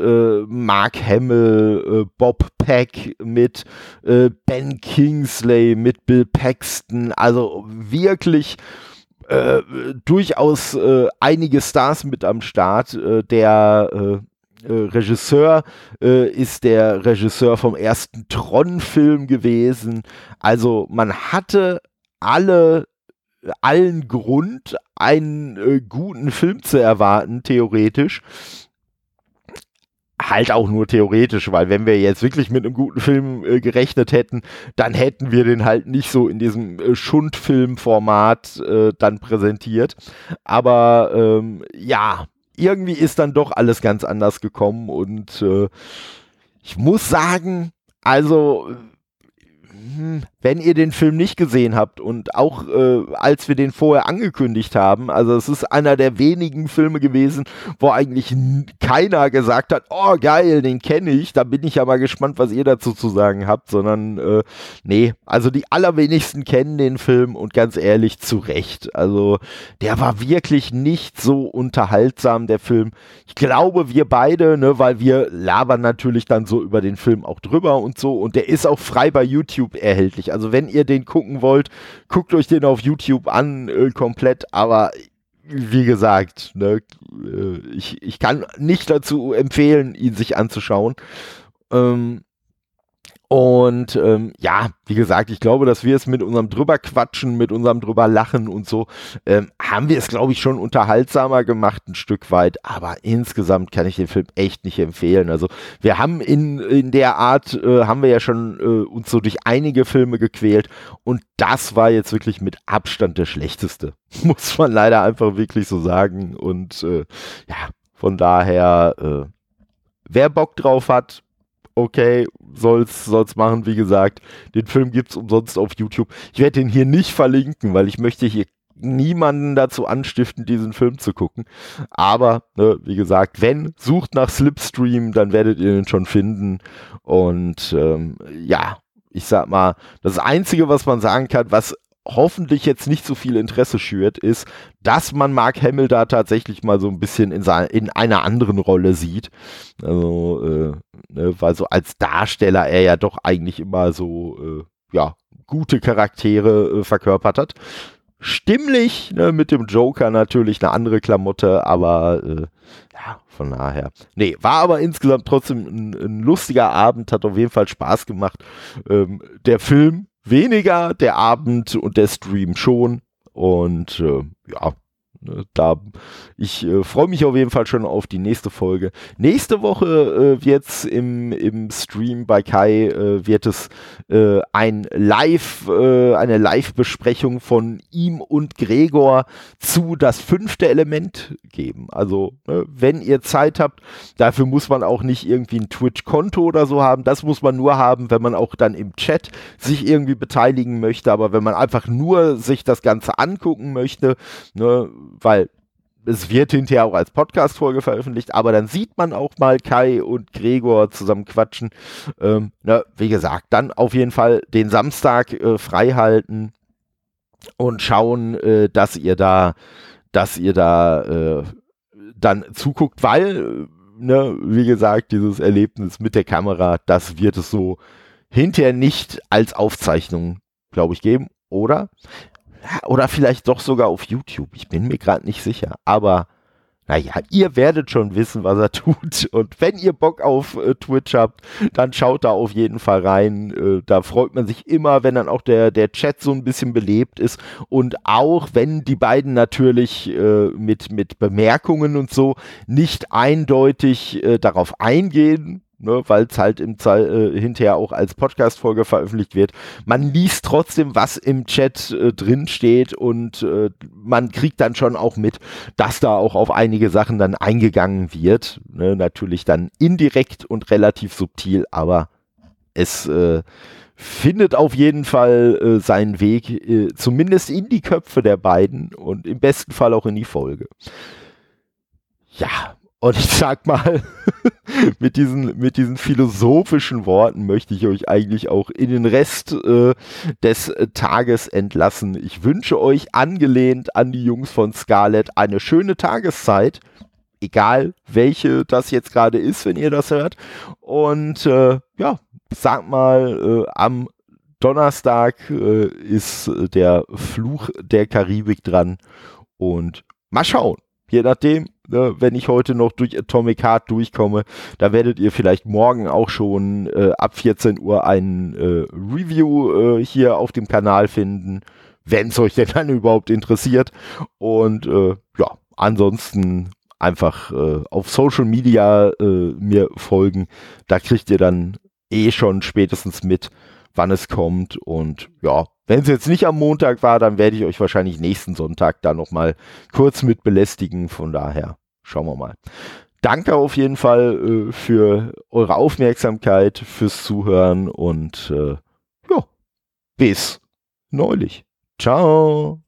Mark 0.48 0.96
Hamill, 1.06 2.06
Bob 2.18 2.46
Peck, 2.58 3.16
mit 3.22 3.64
Ben 4.02 4.80
Kingsley, 4.80 5.74
mit 5.76 6.06
Bill 6.06 6.24
Paxton. 6.24 7.12
Also 7.12 7.64
wirklich 7.68 8.41
wirklich 8.42 8.56
äh, 9.28 9.62
durchaus 10.04 10.74
äh, 10.74 11.08
einige 11.20 11.60
Stars 11.60 12.04
mit 12.04 12.24
am 12.24 12.40
Start. 12.40 12.94
Äh, 12.94 13.22
der 13.22 13.88
äh, 13.92 14.66
äh, 14.66 14.88
Regisseur 14.88 15.62
äh, 16.02 16.28
ist 16.28 16.64
der 16.64 17.04
Regisseur 17.04 17.56
vom 17.56 17.76
ersten 17.76 18.26
Tron-Film 18.28 19.26
gewesen. 19.26 20.02
Also 20.40 20.86
man 20.90 21.12
hatte 21.12 21.80
alle 22.20 22.86
allen 23.60 24.06
Grund, 24.06 24.76
einen 24.94 25.88
guten 25.88 26.30
Film 26.30 26.62
zu 26.62 26.78
erwarten, 26.78 27.42
theoretisch 27.42 28.22
halt 30.30 30.50
auch 30.50 30.68
nur 30.68 30.86
theoretisch, 30.86 31.50
weil 31.52 31.68
wenn 31.68 31.86
wir 31.86 32.00
jetzt 32.00 32.22
wirklich 32.22 32.50
mit 32.50 32.64
einem 32.64 32.74
guten 32.74 33.00
Film 33.00 33.44
äh, 33.44 33.60
gerechnet 33.60 34.12
hätten, 34.12 34.42
dann 34.76 34.94
hätten 34.94 35.32
wir 35.32 35.44
den 35.44 35.64
halt 35.64 35.86
nicht 35.86 36.10
so 36.10 36.28
in 36.28 36.38
diesem 36.38 36.78
äh, 36.78 36.94
Schundfilm-Format 36.94 38.60
äh, 38.60 38.92
dann 38.98 39.18
präsentiert. 39.18 39.94
Aber 40.44 41.10
ähm, 41.14 41.64
ja, 41.74 42.26
irgendwie 42.56 42.92
ist 42.92 43.18
dann 43.18 43.32
doch 43.32 43.52
alles 43.52 43.80
ganz 43.80 44.04
anders 44.04 44.40
gekommen 44.40 44.88
und 44.88 45.42
äh, 45.42 45.68
ich 46.62 46.76
muss 46.76 47.08
sagen, 47.08 47.72
also 48.02 48.70
wenn 50.40 50.60
ihr 50.60 50.74
den 50.74 50.92
Film 50.92 51.16
nicht 51.16 51.36
gesehen 51.36 51.74
habt 51.74 52.00
und 52.00 52.34
auch 52.34 52.66
äh, 52.68 53.02
als 53.14 53.48
wir 53.48 53.54
den 53.54 53.72
vorher 53.72 54.08
angekündigt 54.08 54.74
haben, 54.74 55.10
also 55.10 55.36
es 55.36 55.48
ist 55.48 55.64
einer 55.70 55.96
der 55.96 56.18
wenigen 56.18 56.68
Filme 56.68 57.00
gewesen, 57.00 57.44
wo 57.78 57.90
eigentlich 57.90 58.34
keiner 58.80 59.30
gesagt 59.30 59.72
hat, 59.72 59.84
oh 59.90 60.16
geil, 60.20 60.62
den 60.62 60.80
kenne 60.80 61.10
ich, 61.10 61.32
da 61.32 61.44
bin 61.44 61.64
ich 61.64 61.76
ja 61.76 61.84
mal 61.84 61.98
gespannt, 61.98 62.38
was 62.38 62.52
ihr 62.52 62.64
dazu 62.64 62.92
zu 62.92 63.08
sagen 63.08 63.46
habt, 63.46 63.70
sondern 63.70 64.18
äh, 64.18 64.42
nee, 64.84 65.14
also 65.26 65.50
die 65.50 65.64
allerwenigsten 65.70 66.44
kennen 66.44 66.76
den 66.76 66.98
Film 66.98 67.36
und 67.36 67.54
ganz 67.54 67.76
ehrlich, 67.76 68.18
zu 68.18 68.38
Recht. 68.38 68.94
Also 68.94 69.38
der 69.80 70.00
war 70.00 70.20
wirklich 70.20 70.72
nicht 70.72 71.20
so 71.20 71.44
unterhaltsam, 71.44 72.46
der 72.46 72.58
Film. 72.58 72.90
Ich 73.26 73.34
glaube, 73.34 73.88
wir 73.90 74.04
beide, 74.08 74.58
ne, 74.58 74.78
weil 74.78 75.00
wir 75.00 75.28
labern 75.30 75.80
natürlich 75.80 76.24
dann 76.24 76.46
so 76.46 76.62
über 76.62 76.80
den 76.80 76.96
Film 76.96 77.24
auch 77.24 77.40
drüber 77.40 77.78
und 77.78 77.98
so 77.98 78.20
und 78.20 78.34
der 78.34 78.48
ist 78.48 78.66
auch 78.66 78.78
frei 78.78 79.10
bei 79.10 79.22
YouTube 79.22 79.61
erhältlich. 79.74 80.32
Also 80.32 80.52
wenn 80.52 80.68
ihr 80.68 80.84
den 80.84 81.04
gucken 81.04 81.42
wollt, 81.42 81.70
guckt 82.08 82.34
euch 82.34 82.46
den 82.46 82.64
auf 82.64 82.80
YouTube 82.80 83.28
an, 83.28 83.68
äh, 83.68 83.90
komplett, 83.90 84.52
aber 84.52 84.90
wie 85.44 85.84
gesagt, 85.84 86.52
ne, 86.54 86.80
äh, 87.24 87.58
ich, 87.74 88.02
ich 88.02 88.18
kann 88.18 88.46
nicht 88.58 88.90
dazu 88.90 89.32
empfehlen, 89.32 89.94
ihn 89.94 90.14
sich 90.14 90.36
anzuschauen. 90.36 90.94
Ähm, 91.70 92.22
und 93.32 93.96
ähm, 93.96 94.34
ja, 94.40 94.72
wie 94.84 94.94
gesagt, 94.94 95.30
ich 95.30 95.40
glaube, 95.40 95.64
dass 95.64 95.84
wir 95.84 95.96
es 95.96 96.06
mit 96.06 96.22
unserem 96.22 96.50
drüber 96.50 96.76
quatschen, 96.76 97.38
mit 97.38 97.50
unserem 97.50 97.80
drüber 97.80 98.06
lachen 98.06 98.46
und 98.46 98.68
so, 98.68 98.88
ähm, 99.24 99.50
haben 99.58 99.88
wir 99.88 99.96
es, 99.96 100.08
glaube 100.08 100.32
ich, 100.32 100.42
schon 100.42 100.58
unterhaltsamer 100.58 101.42
gemacht, 101.42 101.82
ein 101.88 101.94
Stück 101.94 102.30
weit. 102.30 102.62
Aber 102.62 102.96
insgesamt 103.00 103.72
kann 103.72 103.86
ich 103.86 103.96
den 103.96 104.06
Film 104.06 104.26
echt 104.34 104.66
nicht 104.66 104.78
empfehlen. 104.78 105.30
Also 105.30 105.48
wir 105.80 105.96
haben 105.96 106.20
in, 106.20 106.58
in 106.58 106.90
der 106.90 107.16
Art, 107.16 107.54
äh, 107.54 107.86
haben 107.86 108.02
wir 108.02 108.10
ja 108.10 108.20
schon 108.20 108.60
äh, 108.60 108.86
uns 108.86 109.10
so 109.10 109.18
durch 109.18 109.38
einige 109.46 109.86
Filme 109.86 110.18
gequält. 110.18 110.68
Und 111.02 111.22
das 111.38 111.74
war 111.74 111.88
jetzt 111.88 112.12
wirklich 112.12 112.42
mit 112.42 112.58
Abstand 112.66 113.16
der 113.16 113.24
schlechteste. 113.24 113.94
Muss 114.24 114.58
man 114.58 114.72
leider 114.72 115.00
einfach 115.00 115.38
wirklich 115.38 115.68
so 115.68 115.80
sagen. 115.80 116.36
Und 116.36 116.82
äh, 116.82 117.06
ja, 117.48 117.70
von 117.94 118.18
daher, 118.18 118.94
äh, 119.00 119.24
wer 120.06 120.28
Bock 120.28 120.54
drauf 120.56 120.90
hat, 120.90 121.22
okay, 121.74 122.26
soll's, 122.54 123.04
soll's 123.04 123.36
machen, 123.36 123.66
wie 123.66 123.74
gesagt. 123.74 124.20
Den 124.54 124.66
Film 124.66 124.90
gibt's 124.90 125.16
umsonst 125.16 125.58
auf 125.58 125.70
YouTube. 125.76 126.08
Ich 126.32 126.40
werde 126.40 126.60
den 126.60 126.68
hier 126.68 126.84
nicht 126.84 127.12
verlinken, 127.12 127.74
weil 127.74 127.88
ich 127.88 127.98
möchte 127.98 128.26
hier 128.26 128.46
niemanden 128.74 129.54
dazu 129.54 129.86
anstiften, 129.86 130.44
diesen 130.44 130.72
Film 130.72 130.98
zu 130.98 131.12
gucken. 131.12 131.44
Aber, 131.90 132.44
ne, 132.56 132.78
wie 132.82 132.96
gesagt, 132.96 133.40
wenn, 133.40 133.74
sucht 133.78 134.14
nach 134.14 134.28
Slipstream, 134.28 135.12
dann 135.12 135.32
werdet 135.32 135.58
ihr 135.58 135.78
ihn 135.78 135.86
schon 135.86 136.06
finden. 136.06 136.58
Und 137.02 137.74
ähm, 137.78 138.16
ja, 138.44 138.78
ich 139.10 139.24
sag 139.24 139.48
mal, 139.48 139.76
das 140.02 140.18
Einzige, 140.18 140.68
was 140.68 140.86
man 140.86 141.00
sagen 141.00 141.28
kann, 141.28 141.50
was 141.50 141.76
hoffentlich 142.06 142.66
jetzt 142.66 142.88
nicht 142.88 143.06
so 143.06 143.14
viel 143.14 143.36
Interesse 143.36 143.78
schürt, 143.78 144.18
ist, 144.18 144.46
dass 144.82 145.12
man 145.12 145.32
Mark 145.32 145.62
Hamill 145.62 145.88
da 145.88 146.06
tatsächlich 146.06 146.62
mal 146.62 146.80
so 146.80 146.88
ein 146.88 146.98
bisschen 146.98 147.32
in, 147.32 147.42
in 147.70 147.90
einer 147.90 148.24
anderen 148.24 148.58
Rolle 148.58 148.94
sieht. 148.94 149.30
Also, 149.82 150.44
äh, 150.44 150.72
ne, 151.08 151.34
weil 151.40 151.54
so 151.54 151.66
als 151.66 151.96
Darsteller 151.98 152.66
er 152.66 152.82
ja 152.82 152.96
doch 152.96 153.18
eigentlich 153.22 153.60
immer 153.60 153.92
so, 153.92 154.38
äh, 154.40 154.96
ja, 154.96 155.14
gute 155.46 155.80
Charaktere 155.80 156.80
äh, 156.80 156.84
verkörpert 156.84 157.38
hat. 157.38 157.54
Stimmlich, 158.18 159.12
ne, 159.12 159.32
mit 159.32 159.50
dem 159.50 159.66
Joker 159.66 160.10
natürlich 160.10 160.62
eine 160.62 160.72
andere 160.72 161.00
Klamotte, 161.00 161.66
aber 161.66 162.22
äh, 162.24 162.46
ja, 162.92 163.20
von 163.26 163.50
daher. 163.50 163.90
Nee, 164.14 164.36
war 164.40 164.62
aber 164.62 164.80
insgesamt 164.80 165.26
trotzdem 165.26 165.66
ein, 165.66 165.94
ein 165.94 166.20
lustiger 166.20 166.70
Abend, 166.70 167.10
hat 167.10 167.24
auf 167.24 167.36
jeden 167.36 167.50
Fall 167.50 167.66
Spaß 167.66 168.06
gemacht. 168.06 168.44
Ähm, 168.88 169.20
der 169.44 169.58
Film 169.58 170.06
weniger, 170.24 170.94
der 170.94 171.16
Abend 171.16 171.74
und 171.74 171.96
der 171.96 172.08
Stream 172.08 172.56
schon. 172.56 173.02
Und 173.32 174.00
äh, 174.00 174.24
ja, 174.52 174.74
da 175.54 175.80
ich 176.36 176.66
äh, 176.66 176.82
freue 176.82 177.08
mich 177.08 177.24
auf 177.24 177.36
jeden 177.36 177.50
Fall 177.50 177.66
schon 177.66 177.84
auf 177.84 178.06
die 178.06 178.18
nächste 178.18 178.50
Folge. 178.50 178.90
Nächste 179.16 179.62
Woche 179.62 180.38
äh, 180.40 180.44
wird's 180.44 180.84
im, 180.84 181.32
im 181.32 181.70
Stream 181.70 182.26
bei 182.26 182.42
Kai 182.42 182.86
äh, 182.88 183.26
wird 183.26 183.46
es 183.46 183.68
äh, 184.08 184.40
ein 184.52 184.86
Live, 184.90 185.68
äh, 185.68 186.14
eine 186.14 186.38
Live-Besprechung 186.38 187.40
von 187.40 187.80
ihm 187.90 188.20
und 188.20 188.56
Gregor 188.56 189.26
zu 189.58 189.96
das 189.96 190.20
fünfte 190.20 190.68
Element 190.68 191.36
geben. 191.44 191.86
Also, 191.90 192.34
ne, 192.46 192.64
wenn 192.66 193.00
ihr 193.00 193.20
Zeit 193.22 193.60
habt, 193.60 193.80
dafür 194.16 194.46
muss 194.46 194.68
man 194.68 194.82
auch 194.82 195.02
nicht 195.02 195.28
irgendwie 195.28 195.60
ein 195.60 195.68
Twitch-Konto 195.68 196.42
oder 196.42 196.66
so 196.66 196.82
haben. 196.82 197.04
Das 197.04 197.22
muss 197.22 197.42
man 197.42 197.56
nur 197.56 197.76
haben, 197.76 198.10
wenn 198.10 198.22
man 198.22 198.34
auch 198.34 198.54
dann 198.54 198.74
im 198.74 198.96
Chat 198.96 199.30
sich 199.58 199.86
irgendwie 199.86 200.14
beteiligen 200.14 200.80
möchte. 200.80 201.12
Aber 201.12 201.32
wenn 201.32 201.44
man 201.44 201.54
einfach 201.54 201.86
nur 201.86 202.36
sich 202.36 202.64
das 202.64 202.82
Ganze 202.82 203.18
angucken 203.18 203.72
möchte, 203.72 204.16
ne, 204.54 204.88
weil 205.20 205.48
es 206.04 206.30
wird 206.30 206.50
hinterher 206.50 206.84
auch 206.84 206.94
als 206.94 207.10
Podcast-Folge 207.10 207.80
veröffentlicht, 207.80 208.34
aber 208.34 208.52
dann 208.52 208.66
sieht 208.66 208.96
man 208.96 209.12
auch 209.12 209.30
mal 209.38 209.58
Kai 209.58 210.02
und 210.02 210.32
Gregor 210.32 210.90
zusammen 210.90 211.24
quatschen. 211.24 211.70
Ähm, 212.20 212.52
ne, 212.62 212.84
wie 212.96 213.08
gesagt, 213.08 213.46
dann 213.50 213.70
auf 213.70 213.94
jeden 213.94 214.10
Fall 214.10 214.42
den 214.52 214.68
Samstag 214.68 215.32
äh, 215.32 215.58
frei 215.58 215.92
halten 215.92 216.52
und 217.56 217.82
schauen, 217.82 218.34
äh, 218.34 218.68
dass 218.68 218.96
ihr 218.96 219.16
da, 219.16 219.54
dass 220.10 220.38
ihr 220.38 220.52
da 220.52 221.02
äh, 221.02 221.44
dann 222.16 222.44
zuguckt, 222.52 223.02
weil, 223.02 223.68
ne, 223.96 224.36
wie 224.42 224.66
gesagt, 224.66 225.12
dieses 225.12 225.40
Erlebnis 225.40 226.00
mit 226.00 226.14
der 226.14 226.24
Kamera, 226.24 226.78
das 226.86 227.18
wird 227.18 227.36
es 227.36 227.50
so 227.50 227.78
hinterher 228.28 228.72
nicht 228.72 229.20
als 229.30 229.52
Aufzeichnung, 229.52 230.38
glaube 230.70 230.94
ich, 230.94 231.02
geben, 231.02 231.28
oder? 231.48 231.90
Oder 232.86 233.08
vielleicht 233.08 233.48
doch 233.48 233.60
sogar 233.60 233.88
auf 233.88 234.04
YouTube. 234.04 234.50
Ich 234.54 234.68
bin 234.68 234.88
mir 234.88 234.98
gerade 234.98 235.24
nicht 235.26 235.42
sicher. 235.42 235.76
Aber 235.84 236.26
naja, 236.88 237.12
ihr 237.30 237.54
werdet 237.54 237.90
schon 237.90 238.14
wissen, 238.14 238.42
was 238.44 238.58
er 238.58 238.70
tut. 238.72 239.28
Und 239.32 239.60
wenn 239.60 239.78
ihr 239.78 239.92
Bock 239.92 240.20
auf 240.20 240.56
äh, 240.56 240.74
Twitch 240.74 241.14
habt, 241.14 241.42
dann 241.72 241.92
schaut 241.92 242.24
da 242.24 242.30
auf 242.30 242.52
jeden 242.52 242.78
Fall 242.78 243.06
rein. 243.06 243.50
Äh, 243.52 243.82
da 243.86 244.02
freut 244.02 244.34
man 244.34 244.46
sich 244.46 244.66
immer, 244.66 245.02
wenn 245.02 245.14
dann 245.14 245.28
auch 245.28 245.42
der, 245.42 245.70
der 245.70 245.92
Chat 245.92 246.20
so 246.20 246.32
ein 246.32 246.44
bisschen 246.44 246.72
belebt 246.72 247.20
ist. 247.20 247.40
Und 247.68 247.96
auch 248.04 248.48
wenn 248.52 248.82
die 248.84 248.96
beiden 248.96 249.32
natürlich 249.32 250.10
äh, 250.10 250.48
mit, 250.48 250.90
mit 250.90 251.18
Bemerkungen 251.18 251.96
und 251.96 252.12
so 252.12 252.34
nicht 252.66 253.12
eindeutig 253.12 254.22
äh, 254.22 254.38
darauf 254.38 254.80
eingehen, 254.80 255.62
ne, 255.82 256.02
weil 256.06 256.26
es 256.30 256.38
halt 256.38 256.60
im 256.60 256.76
äh, 256.84 257.38
hinterher 257.38 257.76
auch 257.76 257.92
als 257.92 258.14
Podcast-Folge 258.14 258.84
veröffentlicht 258.84 259.34
wird. 259.34 259.52
Man 259.84 260.12
liest 260.12 260.44
trotzdem, 260.44 260.94
was 260.94 261.16
im 261.16 261.46
Chat 261.46 261.90
äh, 261.90 262.12
drin 262.12 262.46
steht 262.48 262.94
und 262.94 263.42
äh, 263.42 263.70
man 263.92 264.30
kriegt 264.30 264.60
dann 264.60 264.74
schon 264.74 264.96
auch 264.96 265.16
mit, 265.16 265.38
dass 265.76 266.00
da 266.00 266.16
auch 266.16 266.34
auf 266.34 266.50
einige 266.50 266.90
Sachen 266.90 267.18
dann 267.18 267.34
eingegangen 267.34 268.14
wird. 268.14 268.60
Ne, 268.72 268.96
natürlich 268.96 269.44
dann 269.44 269.70
indirekt 269.78 270.44
und 270.44 270.70
relativ 270.70 271.12
subtil, 271.12 271.66
aber 271.70 272.08
es 272.74 273.06
äh, 273.06 273.42
findet 273.94 274.54
auf 274.54 274.74
jeden 274.74 275.04
Fall 275.04 275.58
äh, 275.62 275.80
seinen 275.80 276.20
Weg, 276.20 276.50
äh, 276.50 276.88
zumindest 276.94 277.50
in 277.50 277.68
die 277.68 277.80
Köpfe 277.80 278.22
der 278.22 278.36
beiden 278.36 278.94
und 278.94 279.26
im 279.26 279.40
besten 279.40 279.72
Fall 279.72 279.94
auch 279.94 280.06
in 280.06 280.16
die 280.16 280.24
Folge. 280.24 280.66
Ja, 282.38 282.76
und 283.02 283.18
ich 283.18 283.26
sag 283.26 283.66
mal, 283.66 284.00
mit 285.00 285.16
diesen, 285.16 285.58
mit 285.58 285.76
diesen 285.76 285.96
philosophischen 285.96 287.04
Worten 287.04 287.46
möchte 287.46 287.74
ich 287.74 287.84
euch 287.88 288.08
eigentlich 288.08 288.48
auch 288.48 288.70
in 288.70 288.90
den 288.90 289.06
Rest 289.06 289.50
äh, 289.52 289.94
des 290.44 290.72
Tages 290.94 291.48
entlassen. 291.48 292.14
Ich 292.14 292.44
wünsche 292.44 292.80
euch 292.80 293.12
angelehnt 293.12 293.96
an 293.96 294.12
die 294.12 294.24
Jungs 294.24 294.52
von 294.52 294.72
Scarlett 294.72 295.36
eine 295.36 295.58
schöne 295.58 295.96
Tageszeit. 295.96 296.78
Egal 297.40 297.94
welche 298.06 298.64
das 298.64 298.92
jetzt 298.92 299.12
gerade 299.12 299.38
ist, 299.38 299.66
wenn 299.66 299.74
ihr 299.74 299.90
das 299.90 300.12
hört. 300.12 300.36
Und 300.78 301.44
äh, 301.44 301.80
ja, 301.98 302.20
sag 302.54 302.88
mal, 302.88 303.64
äh, 303.66 303.70
am 303.74 304.08
Donnerstag 304.60 305.50
äh, 305.50 305.86
ist 305.86 306.48
der 306.72 307.02
Fluch 307.12 307.68
der 307.82 308.06
Karibik 308.06 308.62
dran. 308.62 308.98
Und 309.56 310.04
mal 310.30 310.44
schauen. 310.44 310.76
Je 311.10 311.22
nachdem, 311.22 311.66
ne, 311.92 312.16
wenn 312.18 312.34
ich 312.34 312.48
heute 312.48 312.74
noch 312.74 312.92
durch 312.92 313.16
Atomic 313.16 313.62
Heart 313.62 313.90
durchkomme, 313.90 314.44
da 314.78 314.92
werdet 314.92 315.20
ihr 315.20 315.30
vielleicht 315.30 315.66
morgen 315.66 316.08
auch 316.08 316.28
schon 316.28 316.86
äh, 316.88 317.12
ab 317.18 317.36
14 317.36 317.78
Uhr 317.78 318.06
ein 318.06 318.54
äh, 318.54 318.86
Review 318.92 319.98
äh, 319.98 320.04
hier 320.04 320.36
auf 320.36 320.52
dem 320.52 320.66
Kanal 320.66 321.08
finden, 321.08 321.60
wenn 322.04 322.28
es 322.28 322.38
euch 322.38 322.54
denn 322.54 322.68
dann 322.72 322.88
überhaupt 322.88 323.30
interessiert. 323.30 323.92
Und 324.38 324.86
äh, 324.86 325.16
ja, 325.38 325.58
ansonsten 325.76 326.70
einfach 326.98 327.50
äh, 327.52 327.82
auf 327.90 328.08
Social 328.08 328.44
Media 328.44 329.10
äh, 329.20 329.24
mir 329.58 329.88
folgen. 329.96 330.46
Da 330.86 331.00
kriegt 331.00 331.30
ihr 331.30 331.38
dann 331.38 331.76
eh 332.10 332.30
schon 332.30 332.62
spätestens 332.62 333.24
mit, 333.24 333.50
wann 333.94 334.10
es 334.10 334.28
kommt. 334.28 334.76
Und 334.78 335.28
ja, 335.42 335.66
wenn 335.86 336.00
es 336.00 336.08
jetzt 336.08 336.28
nicht 336.28 336.46
am 336.46 336.58
Montag 336.58 337.02
war, 337.02 337.18
dann 337.18 337.38
werde 337.38 337.56
ich 337.56 337.64
euch 337.64 337.80
wahrscheinlich 337.80 338.20
nächsten 338.20 338.54
Sonntag 338.54 339.02
da 339.02 339.14
nochmal 339.14 339.56
kurz 339.92 340.22
mit 340.22 340.44
belästigen. 340.44 341.08
Von 341.08 341.32
daher 341.32 341.76
schauen 342.02 342.26
wir 342.26 342.36
mal. 342.36 342.54
Danke 343.20 343.54
auf 343.54 343.76
jeden 343.76 343.96
Fall 343.96 344.68
äh, 344.68 344.72
für 344.72 345.32
eure 345.50 345.76
Aufmerksamkeit, 345.76 346.78
fürs 346.78 347.22
Zuhören 347.22 347.88
und 347.88 348.52
äh, 348.54 348.76
ja, 349.30 349.46
bis 350.16 350.60
neulich. 351.10 351.64
Ciao. 351.98 352.82